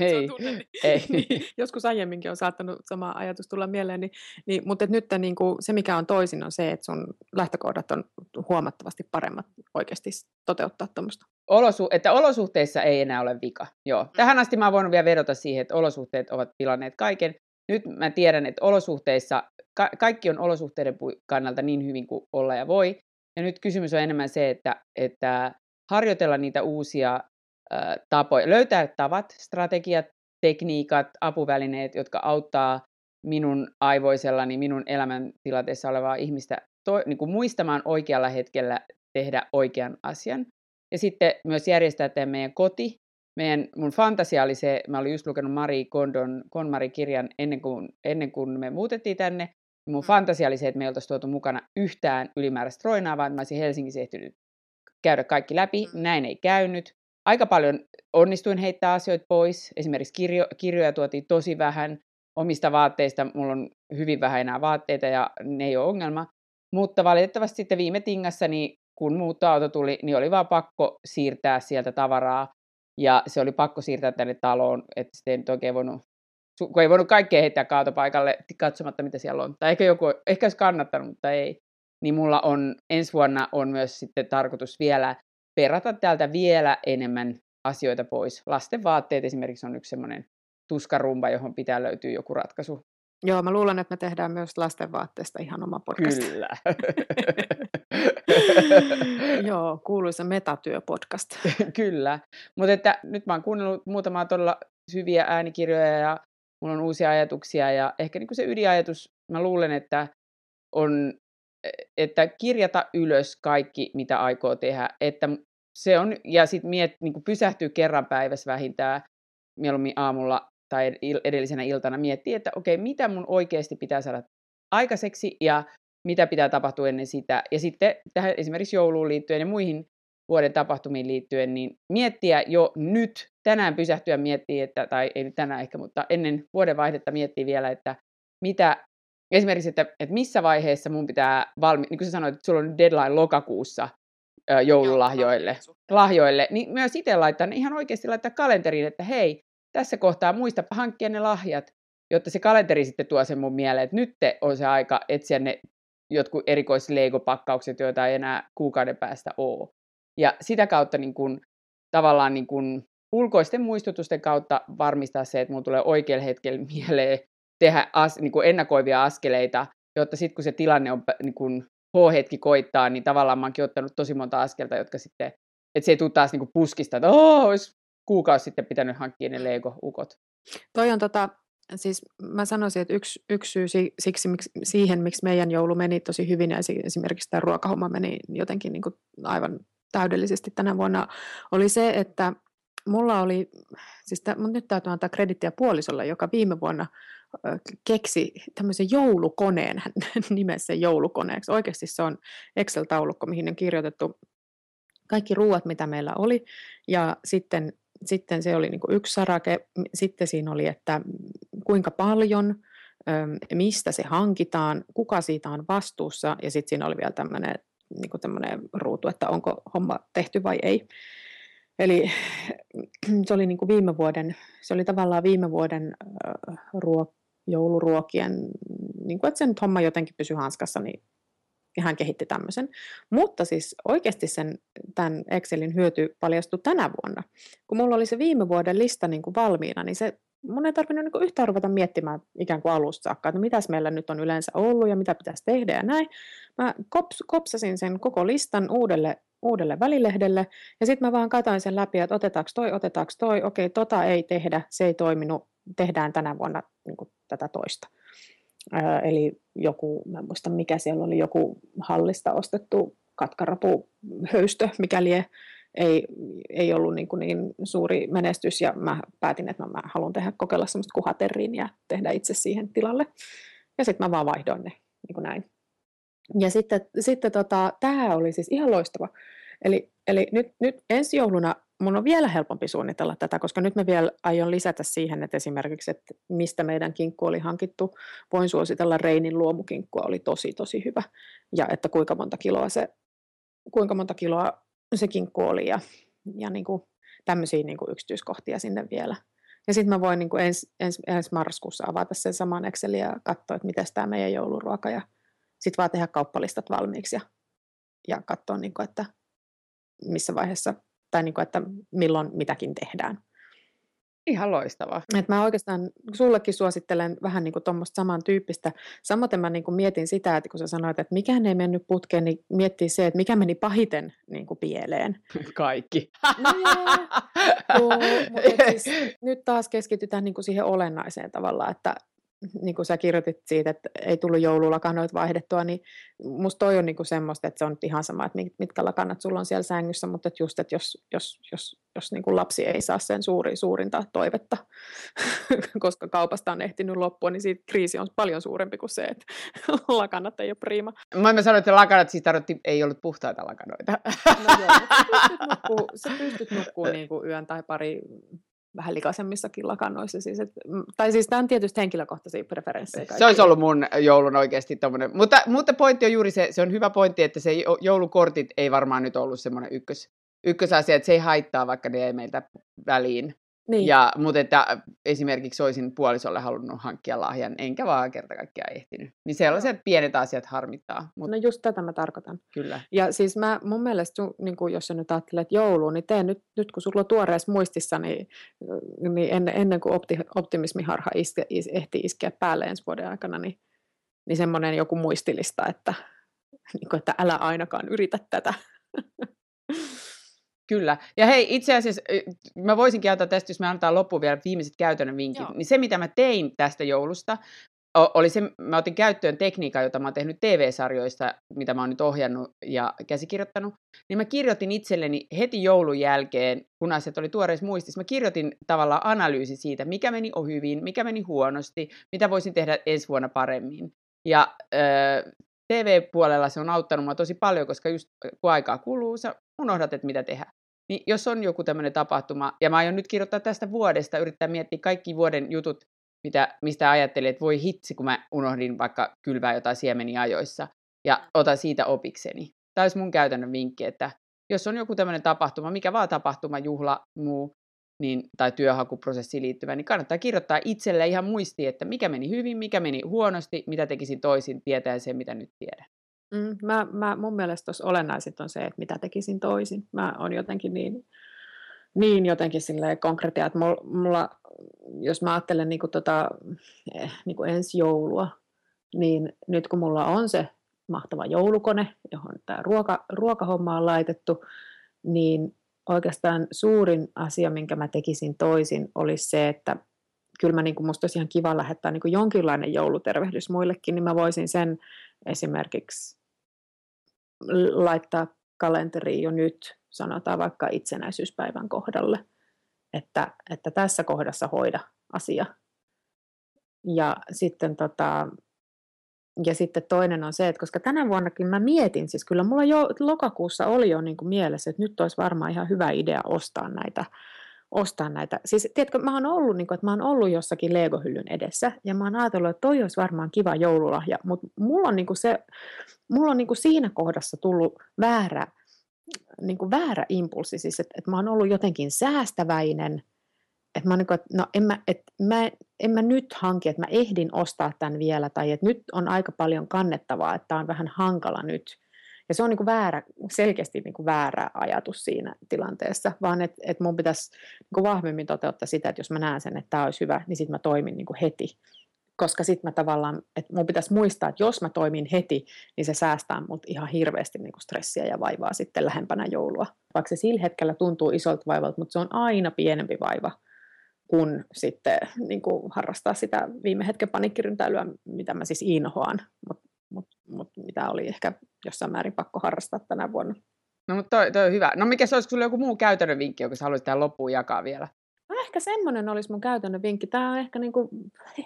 [0.00, 0.28] ei.
[0.28, 1.04] Tunne, niin, ei.
[1.08, 4.10] Niin, joskus aiemminkin on saattanut sama ajatus tulla mieleen, niin,
[4.46, 7.06] niin, mutta et nyt niin kuin, se mikä on toisin on se, että sun
[7.36, 8.04] lähtökohdat on
[8.48, 10.10] huomattavasti paremmat oikeasti
[10.46, 11.26] toteuttaa tuommoista.
[11.50, 13.66] Olosu- että olosuhteissa ei enää ole vika.
[13.86, 14.04] Joo.
[14.04, 14.10] Mm.
[14.16, 17.34] Tähän asti mä voin vielä vedota siihen, että olosuhteet ovat pilanneet kaiken.
[17.72, 19.42] Nyt mä tiedän, että olosuhteissa,
[19.76, 20.96] ka- kaikki on olosuhteiden
[21.30, 22.98] kannalta niin hyvin kuin olla ja voi.
[23.36, 25.52] Ja nyt kysymys on enemmän se, että, että
[25.90, 27.20] harjoitella niitä uusia
[27.72, 30.06] ä, tapoja, löytää tavat, strategiat,
[30.46, 32.80] tekniikat, apuvälineet, jotka auttaa
[33.26, 38.80] minun aivoisellani, minun elämäntilanteessa olevaa ihmistä to, niin kuin muistamaan oikealla hetkellä
[39.18, 40.46] tehdä oikean asian.
[40.92, 42.96] Ja sitten myös järjestää tämä meidän koti.
[43.36, 48.32] Meidän, mun fantasia oli se, mä olin just lukenut Marie Kondon KonMari-kirjan ennen kuin, ennen
[48.32, 49.48] kuin me muutettiin tänne,
[49.88, 53.40] Mun fantasia oli se, että me ei oltaisi tuotu mukana yhtään ylimääräistä roinaa, vaan mä
[53.40, 54.34] olisin Helsingissä ehtinyt
[55.02, 55.86] käydä kaikki läpi.
[55.94, 56.02] Mm.
[56.02, 56.92] Näin ei käynyt.
[57.26, 57.80] Aika paljon
[58.12, 59.72] onnistuin heittää asioita pois.
[59.76, 61.98] Esimerkiksi kirjo, kirjoja tuotiin tosi vähän.
[62.36, 66.26] Omista vaatteista mulla on hyvin vähän enää vaatteita ja ne ei ole ongelma.
[66.74, 71.92] Mutta valitettavasti sitten viime tingassa, niin kun muuttoauto tuli, niin oli vaan pakko siirtää sieltä
[71.92, 72.48] tavaraa.
[72.98, 76.02] Ja se oli pakko siirtää tänne taloon, että sitten ei nyt oikein voinut
[76.58, 79.54] kun ei voinut kaikkea heittää kaatopaikalle katsomatta, mitä siellä on.
[79.60, 81.58] Tai ehkä joku, ehkä olisi kannattanut, mutta ei.
[82.02, 85.16] Niin mulla on, ensi vuonna on myös sitten tarkoitus vielä
[85.54, 88.42] perata täältä vielä enemmän asioita pois.
[88.46, 90.24] Lasten vaatteet esimerkiksi on yksi semmoinen
[90.68, 92.86] tuskarumba, johon pitää löytyä joku ratkaisu.
[93.22, 96.22] Joo, mä luulen, että me tehdään myös lasten vaatteesta ihan oma podcast.
[96.22, 96.48] Kyllä.
[99.48, 101.30] Joo, kuuluisa metatyöpodcast.
[101.76, 102.18] Kyllä,
[102.58, 104.56] mutta että nyt mä oon kuunnellut muutamaa todella
[104.94, 106.20] hyviä äänikirjoja ja
[106.64, 110.08] mulla on uusia ajatuksia ja ehkä niin kuin se ydinajatus, mä luulen, että
[110.74, 111.14] on,
[111.96, 115.28] että kirjata ylös kaikki, mitä aikoo tehdä, että
[115.78, 119.02] se on, ja sitten miet, niin pysähtyy kerran päivässä vähintään,
[119.60, 120.92] mieluummin aamulla tai
[121.24, 124.22] edellisenä iltana miettii, että okei, okay, mitä mun oikeasti pitää saada
[124.74, 125.64] aikaiseksi ja
[126.06, 127.42] mitä pitää tapahtua ennen sitä.
[127.50, 129.86] Ja sitten tähän esimerkiksi jouluun liittyen ja muihin
[130.28, 135.60] vuoden tapahtumiin liittyen, niin miettiä jo nyt, tänään pysähtyä miettiä, että, tai ei nyt tänään
[135.60, 137.96] ehkä, mutta ennen vuodenvaihdetta miettiä vielä, että
[138.44, 138.84] mitä
[139.34, 142.78] esimerkiksi, että, että missä vaiheessa mun pitää valmi, niin kuin sä sanoit, että sulla on
[142.78, 143.88] deadline lokakuussa
[144.64, 145.56] joululahjoille,
[145.90, 149.40] lahjoille, niin myös itse laittaa, ihan oikeasti laittaa kalenteriin, että hei,
[149.76, 151.72] tässä kohtaa muista hankkia ne lahjat,
[152.10, 154.10] jotta se kalenteri sitten tuo sen mun mieleen, että nyt
[154.40, 155.60] on se aika etsiä ne
[156.12, 159.68] jotkut erikoiset Lego-pakkaukset, joita ei enää kuukauden päästä ole.
[160.20, 161.40] Ja sitä kautta niin kuin,
[161.90, 167.18] tavallaan niin kuin, ulkoisten muistutusten kautta varmistaa se, että mulla tulee oikealla hetkellä mieleen
[167.64, 169.66] tehdä as, niin kuin ennakoivia askeleita,
[169.98, 173.92] jotta sitten kun se tilanne on niin kuin H-hetki koittaa, niin tavallaan mä oonkin ottanut
[173.96, 175.26] tosi monta askelta, jotka sitten,
[175.74, 177.72] että se ei tule taas niin kuin puskista, että olisi
[178.06, 180.18] kuukausi sitten pitänyt hankkia ne Lego-ukot.
[180.72, 181.28] Toi on tota,
[181.74, 183.66] siis mä sanoisin, että yksi, yksi syy
[183.98, 188.72] siksi, miksi, siihen, miksi meidän joulu meni tosi hyvin ja esimerkiksi tämä ruokahomma meni jotenkin
[188.72, 189.60] niin kuin aivan
[189.92, 191.08] täydellisesti tänä vuonna,
[191.52, 192.32] oli se, että
[192.88, 193.50] mulla oli,
[194.04, 196.86] siis t- nyt täytyy antaa kredittiä puolisolle, joka viime vuonna
[197.84, 199.82] keksi tämmöisen joulukoneen
[200.30, 201.52] nimessä joulukoneeksi.
[201.52, 202.18] Oikeasti se on
[202.56, 204.18] Excel-taulukko, mihin on kirjoitettu
[205.08, 206.44] kaikki ruuat, mitä meillä oli.
[206.88, 207.72] Ja sitten,
[208.04, 209.68] sitten se oli niin yksi sarake.
[209.94, 211.00] Sitten siinä oli, että
[211.64, 212.54] kuinka paljon,
[213.54, 216.36] mistä se hankitaan, kuka siitä on vastuussa.
[216.42, 217.54] Ja sitten siinä oli vielä tämmöinen
[217.94, 220.88] niin tämmöinen ruutu, että onko homma tehty vai ei.
[221.78, 222.10] Eli
[223.26, 225.96] se oli niin kuin viime vuoden, se oli tavallaan viime vuoden
[226.74, 227.14] ruo,
[227.46, 228.32] jouluruokien,
[229.04, 231.02] niin kuin, että sen homma jotenkin pysyi hanskassa, niin
[231.82, 232.68] hän kehitti tämmöisen.
[233.10, 234.58] Mutta siis oikeasti sen,
[234.94, 237.22] tämän Excelin hyöty paljastui tänä vuonna.
[237.66, 241.04] Kun mulla oli se viime vuoden lista niin kuin valmiina, niin se mun ei tarvinnut
[241.04, 244.88] niin yhtään ruveta miettimään ikään kuin alusta saakka, että mitäs meillä nyt on yleensä ollut
[244.88, 246.08] ja mitä pitäisi tehdä ja näin.
[246.58, 250.46] Mä kops, kopsasin sen koko listan uudelle, uudelle välilehdelle
[250.80, 254.22] ja sitten mä vaan katsoin sen läpi, että otetaanko toi, otetaanko toi, okei, tota ei
[254.22, 256.96] tehdä, se ei toiminut, tehdään tänä vuonna niin
[257.28, 257.88] tätä toista.
[258.72, 263.88] Ää, eli joku, mä en muista mikä siellä oli, joku hallista ostettu katkarapu
[264.32, 265.26] höystö, mikä lie
[265.74, 266.06] ei,
[266.50, 270.66] ei ollut niin, kuin niin suuri menestys ja mä päätin, että mä haluan tehdä kokeilla
[270.66, 273.06] semmoista kuhaterriin ja tehdä itse siihen tilalle.
[273.78, 274.72] Ja sitten mä vaan vaihdoin ne
[275.08, 275.50] niin kuin näin.
[276.38, 279.08] Ja sitten, sitten tota, tämä oli siis ihan loistava.
[279.64, 283.86] Eli, eli nyt, nyt ensi jouluna mun on vielä helpompi suunnitella tätä, koska nyt mä
[283.86, 287.94] vielä aion lisätä siihen, että esimerkiksi, että mistä meidän kinkku oli hankittu.
[288.32, 291.02] Voin suositella Reinin luomukinkkua, oli tosi tosi hyvä.
[291.56, 292.88] Ja että kuinka monta kiloa se
[293.72, 294.52] kuinka monta kiloa
[294.94, 295.80] se kinkku oli ja,
[296.38, 296.82] ja niin kuin
[297.24, 299.16] tämmöisiä niin kuin yksityiskohtia sinne vielä.
[299.66, 303.16] Ja sitten mä voin niin kuin ens, ens, ensi marraskuussa avata sen saman Excelin ja
[303.24, 305.00] katsoa, että miten tämä meidän jouluruoka ja
[305.60, 307.20] sitten vaan tehdä kauppalistat valmiiksi ja,
[308.08, 309.04] ja katsoa, niin kuin, että
[310.04, 310.74] missä vaiheessa
[311.10, 313.18] tai niin kuin, että milloin mitäkin tehdään.
[314.26, 315.02] Ihan loistavaa.
[315.18, 318.72] Et mä oikeastaan sullekin suosittelen vähän niin tuommoista samantyyppistä.
[319.02, 322.24] Samoin mä niin kuin mietin sitä, että kun sä sanoit, että mikä ei mennyt putkeen,
[322.24, 325.22] niin miettii se, että mikä meni pahiten niin kuin pieleen.
[325.54, 326.10] Kaikki.
[326.38, 326.50] No
[327.78, 327.90] joo,
[328.30, 328.84] mutta siis,
[329.22, 331.94] nyt taas keskitytään niin kuin siihen olennaiseen tavallaan, että
[332.62, 335.80] niin kuin sä kirjoitit siitä, että ei tullut joululakanoit vaihdettua, niin
[336.24, 339.38] musta toi on niin kuin semmoista, että se on ihan sama, että mitkä lakanat sulla
[339.38, 342.80] on siellä sängyssä, mutta että just, että jos, jos, jos, jos niin kuin lapsi ei
[342.80, 344.56] saa sen suuri, suurinta toivetta,
[345.78, 349.24] koska kaupasta on ehtinyt loppua, niin siitä kriisi on paljon suurempi kuin se, että
[349.88, 350.92] lakanat ei ole prima.
[351.14, 353.98] Mä, mä sanoin, että lakanat siis tarvitti, ei ollut puhtaita lakanoita.
[354.26, 358.02] no joo, sä pystyt nukkuu, sä pystyt nukkuu niin kuin yön tai pari
[358.76, 360.20] vähän likaisemmissakin lakanoissa.
[360.20, 360.50] Siis, et,
[360.96, 363.06] tai siis tämä on tietysti henkilökohtaisia preferenssejä.
[363.18, 365.10] Se olisi ollut mun joulun oikeasti tommoinen.
[365.14, 369.02] Mutta, mutta pointti on juuri se, se on hyvä pointti, että se joulukortit ei varmaan
[369.02, 370.10] nyt ollut semmoinen ykkös,
[370.44, 372.42] ykkösasia, että se ei haittaa, vaikka ne ei meiltä
[372.86, 373.34] väliin.
[373.68, 373.86] Niin.
[373.86, 379.10] Ja, mutta että esimerkiksi olisin puolisolle halunnut hankkia lahjan, enkä vaan kerta kaikkiaan ehtinyt.
[379.24, 379.82] Niin sellaiset no.
[379.84, 381.08] pienet asiat harmittaa.
[381.16, 381.30] Mut...
[381.30, 382.38] No just tätä mä tarkoitan.
[382.54, 382.80] Kyllä.
[382.92, 386.38] Ja siis mä mun mielestä, niin kuin jos sä nyt ajattelet jouluun, niin tee nyt,
[386.56, 388.28] nyt kun sulla on tuoreessa muistissa, niin,
[389.00, 393.58] niin ennen, ennen kuin opti, optimismiharha iske, is, ehti iskeä päälle ensi vuoden aikana, niin,
[394.28, 395.94] niin semmoinen joku muistilista, että,
[396.80, 398.54] niin kuin, että älä ainakaan yritä tätä.
[400.68, 400.96] Kyllä.
[401.16, 402.02] Ja hei, itse asiassa
[402.64, 405.52] mä voisin käyttää tästä, jos me antaa loppuun vielä viimeiset käytännön vinkit, Joo.
[405.54, 407.38] niin se mitä mä tein tästä joulusta,
[408.14, 412.00] oli se, mä otin käyttöön tekniikan, jota mä oon tehnyt TV-sarjoista, mitä mä oon nyt
[412.00, 413.74] ohjannut ja käsikirjoittanut,
[414.08, 419.00] niin mä kirjoitin itselleni heti joulun jälkeen, kun asiat oli tuoreessa muistissa, mä kirjoitin tavallaan
[419.04, 423.92] analyysi siitä, mikä meni hyvin, mikä meni huonosti, mitä voisin tehdä ensi vuonna paremmin.
[424.24, 425.32] Ja äh,
[425.72, 428.08] TV-puolella se on auttanut mua tosi paljon, koska just
[428.40, 430.46] kun aikaa kuluu, sä unohdat, että mitä tehdä.
[430.88, 434.78] Niin jos on joku tämmöinen tapahtuma, ja mä aion nyt kirjoittaa tästä vuodesta, yrittää miettiä
[434.82, 435.84] kaikki vuoden jutut,
[436.26, 440.68] mitä, mistä ajattelin, että voi hitsi, kun mä unohdin vaikka kylvää jotain siemeniä ajoissa,
[441.06, 442.50] ja ota siitä opikseni.
[442.74, 444.10] Tämä olisi mun käytännön vinkki, että
[444.52, 447.52] jos on joku tämmöinen tapahtuma, mikä vaan tapahtuma, juhla, muu,
[448.02, 452.80] niin, tai työhakuprosessiin liittyvä, niin kannattaa kirjoittaa itselle ihan muisti, että mikä meni hyvin, mikä
[452.80, 455.86] meni huonosti, mitä tekisin toisin, tietää sen, mitä nyt tiedän.
[456.30, 459.88] Mm, mä, mä, mun mielestä tuossa olennaisit on se, että mitä tekisin toisin.
[459.92, 461.06] Mä on jotenkin niin,
[461.94, 462.60] niin jotenkin
[463.00, 464.30] konkreettia, että mulla, mulla,
[465.00, 466.28] jos mä ajattelen niin kuin tota,
[466.94, 468.28] eh, niin kuin ensi joulua,
[468.94, 470.48] niin nyt kun mulla on se
[470.88, 474.44] mahtava joulukone, johon tämä ruoka, ruokahomma on laitettu,
[475.02, 475.54] niin
[475.88, 479.76] oikeastaan suurin asia, minkä mä tekisin toisin, olisi se, että
[480.40, 484.04] kyllä mä, niin kuin, musta olisi ihan kiva lähettää niin kuin jonkinlainen joulutervehdys muillekin, niin
[484.04, 484.78] mä voisin sen
[485.26, 486.18] esimerkiksi
[487.72, 492.24] laittaa kalenteriin jo nyt, sanotaan vaikka itsenäisyyspäivän kohdalle,
[492.92, 494.80] että, että tässä kohdassa hoida
[495.12, 495.46] asia.
[496.86, 498.28] Ja sitten, tota,
[499.46, 502.88] ja sitten toinen on se, että koska tänä vuonnakin mä mietin, siis kyllä mulla jo
[503.00, 507.04] lokakuussa oli jo niin kuin mielessä, että nyt olisi varmaan ihan hyvä idea ostaa näitä
[507.70, 508.40] ostaa näitä.
[508.44, 511.94] Siis tiedätkö, mä oon ollut, niin kuin, että mä oon ollut jossakin Lego-hyllyn edessä ja
[511.94, 515.38] mä oon ajatellut, että toi olisi varmaan kiva joululahja, mutta mulla on, niin kuin se,
[516.08, 518.46] mulla on niin kuin siinä kohdassa tullut väärä,
[519.40, 523.02] niin kuin väärä impulssi, siis että, että mä oon ollut jotenkin säästäväinen,
[523.74, 525.50] että mä oon niin kuin, että no en mä, että mä,
[525.80, 529.32] en mä nyt hanki, että mä ehdin ostaa tämän vielä, tai että nyt on aika
[529.32, 531.62] paljon kannettavaa, että on vähän hankala nyt,
[532.28, 536.56] ja se on niin kuin väärä, selkeästi niin kuin väärä ajatus siinä tilanteessa, vaan että
[536.64, 539.84] et mun pitäisi niin kuin vahvemmin toteuttaa sitä, että jos mä näen sen, että tämä
[539.84, 541.58] olisi hyvä, niin sitten mä toimin niin kuin heti.
[542.16, 545.94] Koska sitten mä tavallaan, että mun pitäisi muistaa, että jos mä toimin heti, niin se
[545.94, 549.66] säästää mut ihan hirveästi niin kuin stressiä ja vaivaa sitten lähempänä joulua.
[549.94, 553.30] Vaikka se sillä hetkellä tuntuu isolta vaivalta, mutta se on aina pienempi vaiva
[554.08, 560.06] kun sitten niin kuin harrastaa sitä viime hetken panikkiryntäilyä, mitä mä siis inhoan, mutta mut,
[560.28, 561.32] mut mitä oli ehkä
[561.64, 563.34] jossain määrin pakko harrastaa tänä vuonna.
[563.88, 564.72] No mutta toi, toi on hyvä.
[564.76, 567.64] No mikä se olisi, kun joku muu käytännön vinkki, joka sä haluaisit tähän loppuun jakaa
[567.64, 567.88] vielä?
[568.28, 570.06] No ehkä semmoinen olisi mun käytännön vinkki.
[570.06, 570.88] Tämä on ehkä niin kuin,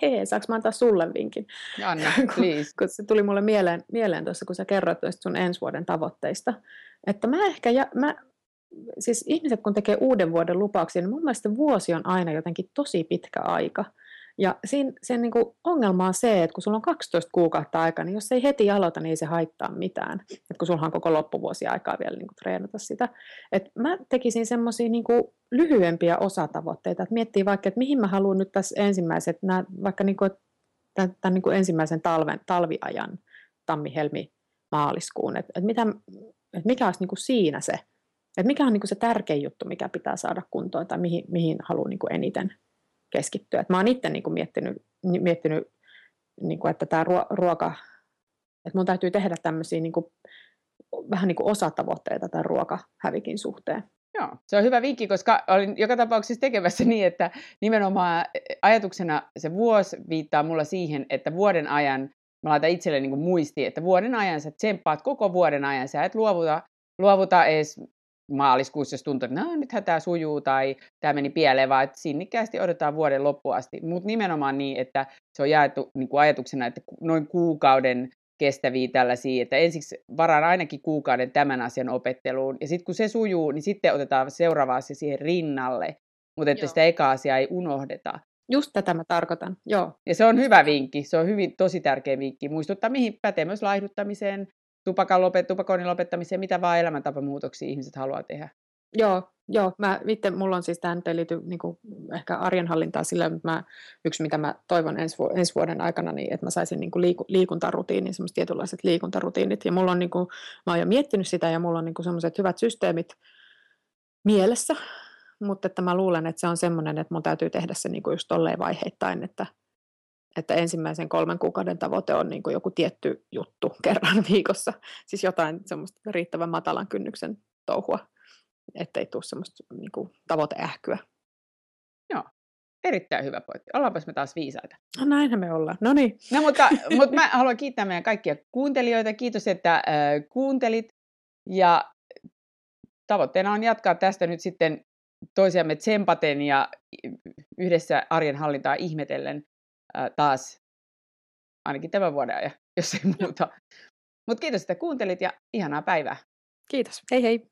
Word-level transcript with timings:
hei, 0.03 0.27
saanko 0.27 0.45
mä 0.49 0.55
antaa 0.55 0.73
sulle 0.73 1.15
vinkin? 1.15 1.47
Anna, 1.85 2.13
please. 2.35 2.71
kun 2.79 2.89
se 2.89 3.03
tuli 3.03 3.23
mulle 3.23 3.41
mieleen, 3.41 3.85
mieleen 3.93 4.25
tuossa, 4.25 4.45
kun 4.45 4.55
sä 4.55 4.65
kerroit 4.65 4.99
sun 5.21 5.37
ensi 5.37 5.61
vuoden 5.61 5.87
tavoitteista. 5.87 6.55
Että 7.07 7.27
mä 7.27 7.47
ehkä, 7.47 7.71
ja, 7.71 7.87
mä, 7.95 8.15
siis 8.99 9.25
ihmiset 9.29 9.61
kun 9.63 9.75
tekee 9.75 9.97
uuden 10.01 10.33
vuoden 10.33 10.59
lupauksia, 10.59 11.03
niin 11.03 11.11
mun 11.11 11.25
mielestä 11.25 11.57
vuosi 11.57 11.95
on 11.95 12.07
aina 12.07 12.33
jotenkin 12.33 12.71
tosi 12.75 13.05
pitkä 13.05 13.41
aika. 13.41 13.85
Ja 14.41 14.57
siinä, 14.65 14.93
sen 15.03 15.23
niin 15.23 15.31
kuin 15.31 15.45
ongelma 15.65 16.07
on 16.07 16.15
se, 16.15 16.43
että 16.43 16.55
kun 16.55 16.63
sulla 16.63 16.77
on 16.77 16.83
12 16.83 17.31
kuukautta 17.33 17.81
aikaa, 17.81 18.05
niin 18.05 18.15
jos 18.15 18.33
ei 18.33 18.43
heti 18.43 18.71
aloita, 18.71 19.01
niin 19.01 19.11
ei 19.11 19.17
se 19.17 19.27
haittaa 19.27 19.73
mitään. 19.73 20.21
Et 20.31 20.59
kun 20.59 20.67
sulla 20.67 20.83
on 20.83 20.93
koko 20.93 21.13
loppuvuosi 21.13 21.67
aikaa 21.67 21.97
vielä 22.01 22.17
niin 22.17 22.27
kuin 22.27 22.37
treenata 22.43 22.79
sitä. 22.79 23.09
Et 23.53 23.71
mä 23.79 23.99
tekisin 24.09 24.47
semmoisia 24.47 24.89
niin 24.89 25.05
lyhyempiä 25.51 26.19
osatavoitteita, 26.19 27.03
että 27.03 27.13
miettii 27.15 27.45
vaikka, 27.45 27.69
että 27.69 27.79
mihin 27.79 28.01
mä 28.01 28.07
haluan 28.07 28.39
nyt 28.39 28.53
tässä 28.53 28.83
ensimmäiset, 28.83 29.39
nää, 29.43 29.65
vaikka 29.83 30.05
niin 30.05 30.17
kuin, 30.17 30.31
tämän, 30.95 31.17
tämän 31.21 31.35
niin 31.35 31.43
kuin 31.43 31.57
ensimmäisen 31.57 32.03
talven, 32.03 32.41
talviajan, 32.47 33.19
tammi, 33.67 33.95
helmi, 33.95 34.33
maaliskuun, 34.73 35.37
että, 35.37 35.53
että, 35.57 35.67
mitä, 35.67 35.87
että 36.53 36.67
mikä 36.67 36.87
olisi 36.87 37.01
niin 37.01 37.09
kuin 37.09 37.19
siinä 37.19 37.61
se, 37.61 37.73
että 38.39 38.47
mikä 38.47 38.67
on 38.67 38.73
niin 38.73 38.81
kuin 38.81 38.89
se 38.89 38.95
tärkein 38.95 39.43
juttu, 39.43 39.65
mikä 39.65 39.89
pitää 39.89 40.17
saada 40.17 40.43
kuntoon 40.51 40.87
tai 40.87 40.99
mihin, 40.99 41.25
mihin 41.29 41.57
haluaa 41.63 41.89
niin 41.89 41.99
kuin 41.99 42.13
eniten 42.13 42.55
keskittyä. 43.11 43.61
Et 43.61 43.69
mä 43.69 43.77
oon 43.77 43.89
itse 43.89 44.09
niin 44.09 44.33
miettinyt, 44.33 44.83
miettinyt 45.21 45.69
niin 46.41 46.59
kuin, 46.59 46.71
että 46.71 46.87
tämä 46.87 47.05
ruoka, 47.31 47.75
että 48.67 48.79
mun 48.79 48.87
täytyy 48.87 49.11
tehdä 49.11 49.35
tämmöisiä 49.43 49.81
niin 49.81 49.93
kuin, 49.93 50.07
vähän 51.11 51.29
niin 51.29 51.37
kuin 51.37 51.51
osatavoitteita 51.51 52.29
tämän 52.29 52.45
ruokahävikin 52.45 53.39
suhteen. 53.39 53.85
Joo, 54.19 54.29
se 54.47 54.57
on 54.57 54.65
hyvä 54.65 54.83
vinkki, 54.83 55.09
koska 55.09 55.45
olin 55.49 55.75
joka 55.77 55.97
tapauksessa 55.97 56.41
tekemässä 56.41 56.85
niin, 56.85 57.07
että 57.07 57.31
nimenomaan 57.61 58.25
ajatuksena 58.63 59.23
se 59.39 59.53
vuosi 59.53 59.97
viittaa 60.09 60.43
mulla 60.43 60.65
siihen, 60.65 61.07
että 61.11 61.33
vuoden 61.33 61.69
ajan 61.69 62.11
mä 62.43 62.51
laitan 62.51 62.71
itselleni 62.71 63.09
niin 63.09 63.19
muisti, 63.19 63.65
että 63.65 63.83
vuoden 63.83 64.15
ajan 64.15 64.41
sä 64.41 64.51
tsemppaat 64.51 65.03
koko 65.03 65.33
vuoden 65.33 65.65
ajan, 65.65 65.89
sä 65.89 66.05
et 66.05 66.15
luovuta, 66.15 66.63
luovuta 66.99 67.45
edes 67.45 67.81
maaliskuussa, 68.31 68.95
jos 68.95 69.03
tuntuu, 69.03 69.27
että 69.27 69.41
no, 69.41 69.57
nythän 69.57 69.85
tämä 69.85 70.01
sujuu 70.01 70.41
tai 70.41 70.77
tämä 71.01 71.13
meni 71.13 71.31
pieleen, 71.31 71.69
vaan 71.69 71.85
että 71.85 72.01
sinnikkäästi 72.01 72.61
odotetaan 72.61 72.97
vuoden 72.97 73.25
loppuun 73.25 73.57
asti. 73.57 73.81
Mutta 73.83 74.07
nimenomaan 74.07 74.59
niin, 74.59 74.77
että 74.77 75.07
se 75.37 75.43
on 75.43 75.51
jaettu 75.51 75.91
niin 75.95 76.09
kuin 76.09 76.21
ajatuksena, 76.21 76.67
että 76.67 76.81
noin 77.01 77.27
kuukauden 77.27 78.11
kestäviä 78.39 78.89
tällaisia, 78.93 79.43
että 79.43 79.57
ensiksi 79.57 79.99
varaan 80.17 80.45
ainakin 80.45 80.83
kuukauden 80.83 81.31
tämän 81.31 81.61
asian 81.61 81.89
opetteluun, 81.89 82.57
ja 82.61 82.69
sitten 82.69 82.85
kun 82.85 82.95
se 82.95 83.09
sujuu, 83.09 83.51
niin 83.51 83.63
sitten 83.63 83.95
otetaan 83.95 84.31
seuraava 84.31 84.77
asia 84.77 84.97
siihen 84.97 85.19
rinnalle, 85.19 85.97
mutta 86.37 86.51
että 86.51 86.65
Joo. 86.65 86.69
sitä 86.69 86.85
eka 86.85 87.11
asiaa 87.11 87.39
ei 87.39 87.49
unohdeta. 87.51 88.21
Just 88.53 88.71
tätä 88.73 88.95
mä 88.95 89.05
tarkoitan, 89.09 89.57
joo. 89.67 89.93
Ja 90.07 90.15
se 90.15 90.25
on 90.25 90.39
hyvä 90.39 90.65
vinkki, 90.65 91.03
se 91.03 91.17
on 91.19 91.27
hyvin 91.27 91.57
tosi 91.57 91.81
tärkeä 91.81 92.19
vinkki. 92.19 92.49
Muistuttaa, 92.49 92.91
mihin 92.91 93.19
pätee 93.23 93.45
myös 93.45 93.63
laihduttamiseen, 93.63 94.49
tupakan 94.85 95.21
lopet, 95.21 95.47
tupakoinnin 95.47 95.89
lopettamiseen, 95.89 96.41
mitä 96.41 96.61
vaan 96.61 96.79
elämäntapamuutoksia 96.79 97.69
ihmiset 97.69 97.97
haluaa 97.97 98.23
tehdä. 98.23 98.49
Joo, 98.97 99.23
joo. 99.49 99.73
Mä, 99.79 100.01
itse, 100.09 100.31
mulla 100.31 100.57
on 100.57 100.63
siis 100.63 100.79
tämä 100.79 100.95
nyt 100.95 101.05
liity 101.13 101.41
niin 101.45 101.59
kuin, 101.59 101.79
ehkä 102.15 102.37
arjenhallintaa 102.37 103.05
sillä, 103.05 103.29
mutta 103.31 103.49
mä, 103.51 103.65
yksi 104.05 104.23
mitä 104.23 104.39
mä 104.39 104.55
toivon 104.69 105.01
ensi, 105.01 105.19
vu- 105.19 105.33
ensi 105.37 105.55
vuoden 105.55 105.81
aikana, 105.81 106.13
niin 106.13 106.33
että 106.33 106.47
mä 106.47 106.51
saisin 106.51 106.81
niin 106.81 106.91
kuin 106.91 107.03
liiku, 107.03 107.25
liikuntarutiinin, 107.29 108.15
semmoiset 108.15 108.35
tietynlaiset 108.35 108.85
liikuntarutiinit. 108.85 109.65
Ja 109.65 109.73
mulla 109.73 109.93
on, 109.93 109.99
niin 109.99 110.11
kuin, 110.11 110.27
mä 110.67 110.73
oon 110.73 110.81
jo 110.81 110.87
miettinyt 110.87 111.29
sitä 111.29 111.51
ja 111.51 111.59
mulla 111.59 111.79
on 111.79 111.85
niin 111.85 112.05
semmoiset 112.05 112.39
hyvät 112.39 112.59
systeemit 112.59 113.09
mielessä, 114.25 114.77
mutta 115.41 115.67
että 115.67 115.83
mä 115.83 115.95
luulen, 115.95 116.27
että 116.27 116.41
se 116.41 116.49
on 116.49 116.57
semmoinen, 116.57 116.99
että 116.99 117.15
mun 117.15 117.23
täytyy 117.23 117.51
tehdä 117.51 117.75
se 117.75 117.89
niin 117.89 118.03
kuin 118.03 118.15
just 118.15 118.29
tolleen 118.29 118.59
vaiheittain, 118.59 119.25
että, 119.25 119.47
että 120.37 120.55
ensimmäisen 120.55 121.09
kolmen 121.09 121.39
kuukauden 121.39 121.79
tavoite 121.79 122.15
on 122.15 122.29
niin 122.29 122.43
kuin 122.43 122.53
joku 122.55 122.71
tietty 122.71 123.27
juttu 123.33 123.69
kerran 123.85 124.25
viikossa. 124.31 124.73
Siis 125.07 125.25
jotain 125.25 125.61
semmoista 125.67 126.01
riittävän 126.11 126.49
matalan 126.49 126.89
kynnyksen 126.89 127.39
touhua, 127.67 127.99
ettei 128.75 129.07
tule 129.07 129.23
semmoista 129.23 129.65
niin 129.75 129.93
kuin 129.93 130.11
tavoiteähkyä. 130.29 130.99
Joo, 132.15 132.25
erittäin 132.85 133.25
hyvä 133.25 133.41
pointti. 133.41 133.71
Ollaanpas 133.75 134.07
me 134.07 134.13
taas 134.13 134.35
viisaita. 134.35 134.77
No 134.99 135.05
näinhän 135.05 135.41
me 135.41 135.53
ollaan. 135.53 135.79
No 135.81 135.93
niin. 135.93 136.19
No 136.33 136.41
mutta, 136.41 136.69
mutta 136.97 137.15
mä 137.15 137.29
haluan 137.29 137.57
kiittää 137.57 137.85
meidän 137.85 138.03
kaikkia 138.03 138.37
kuuntelijoita. 138.53 139.13
Kiitos, 139.13 139.49
että 139.49 139.75
äh, 139.75 139.83
kuuntelit. 140.29 140.95
Ja 141.51 141.85
tavoitteena 143.07 143.53
on 143.53 143.63
jatkaa 143.63 143.95
tästä 143.95 144.27
nyt 144.27 144.41
sitten 144.41 144.85
toisiamme 145.35 145.77
tsempaten 145.77 146.43
ja 146.43 146.69
yhdessä 147.59 148.07
arjen 148.11 148.37
hallintaa 148.37 148.75
ihmetellen 148.75 149.47
ää, 149.95 150.11
taas 150.17 150.61
ainakin 151.65 151.91
tämän 151.91 152.13
vuoden 152.15 152.37
ajan, 152.37 152.53
jos 152.77 152.95
ei 152.95 153.01
muuta. 153.05 153.49
Mutta 154.27 154.41
kiitos, 154.41 154.63
että 154.63 154.75
kuuntelit 154.75 155.21
ja 155.21 155.33
ihanaa 155.53 155.83
päivää. 155.83 156.17
Kiitos. 156.69 157.03
Hei 157.11 157.23
hei. 157.23 157.51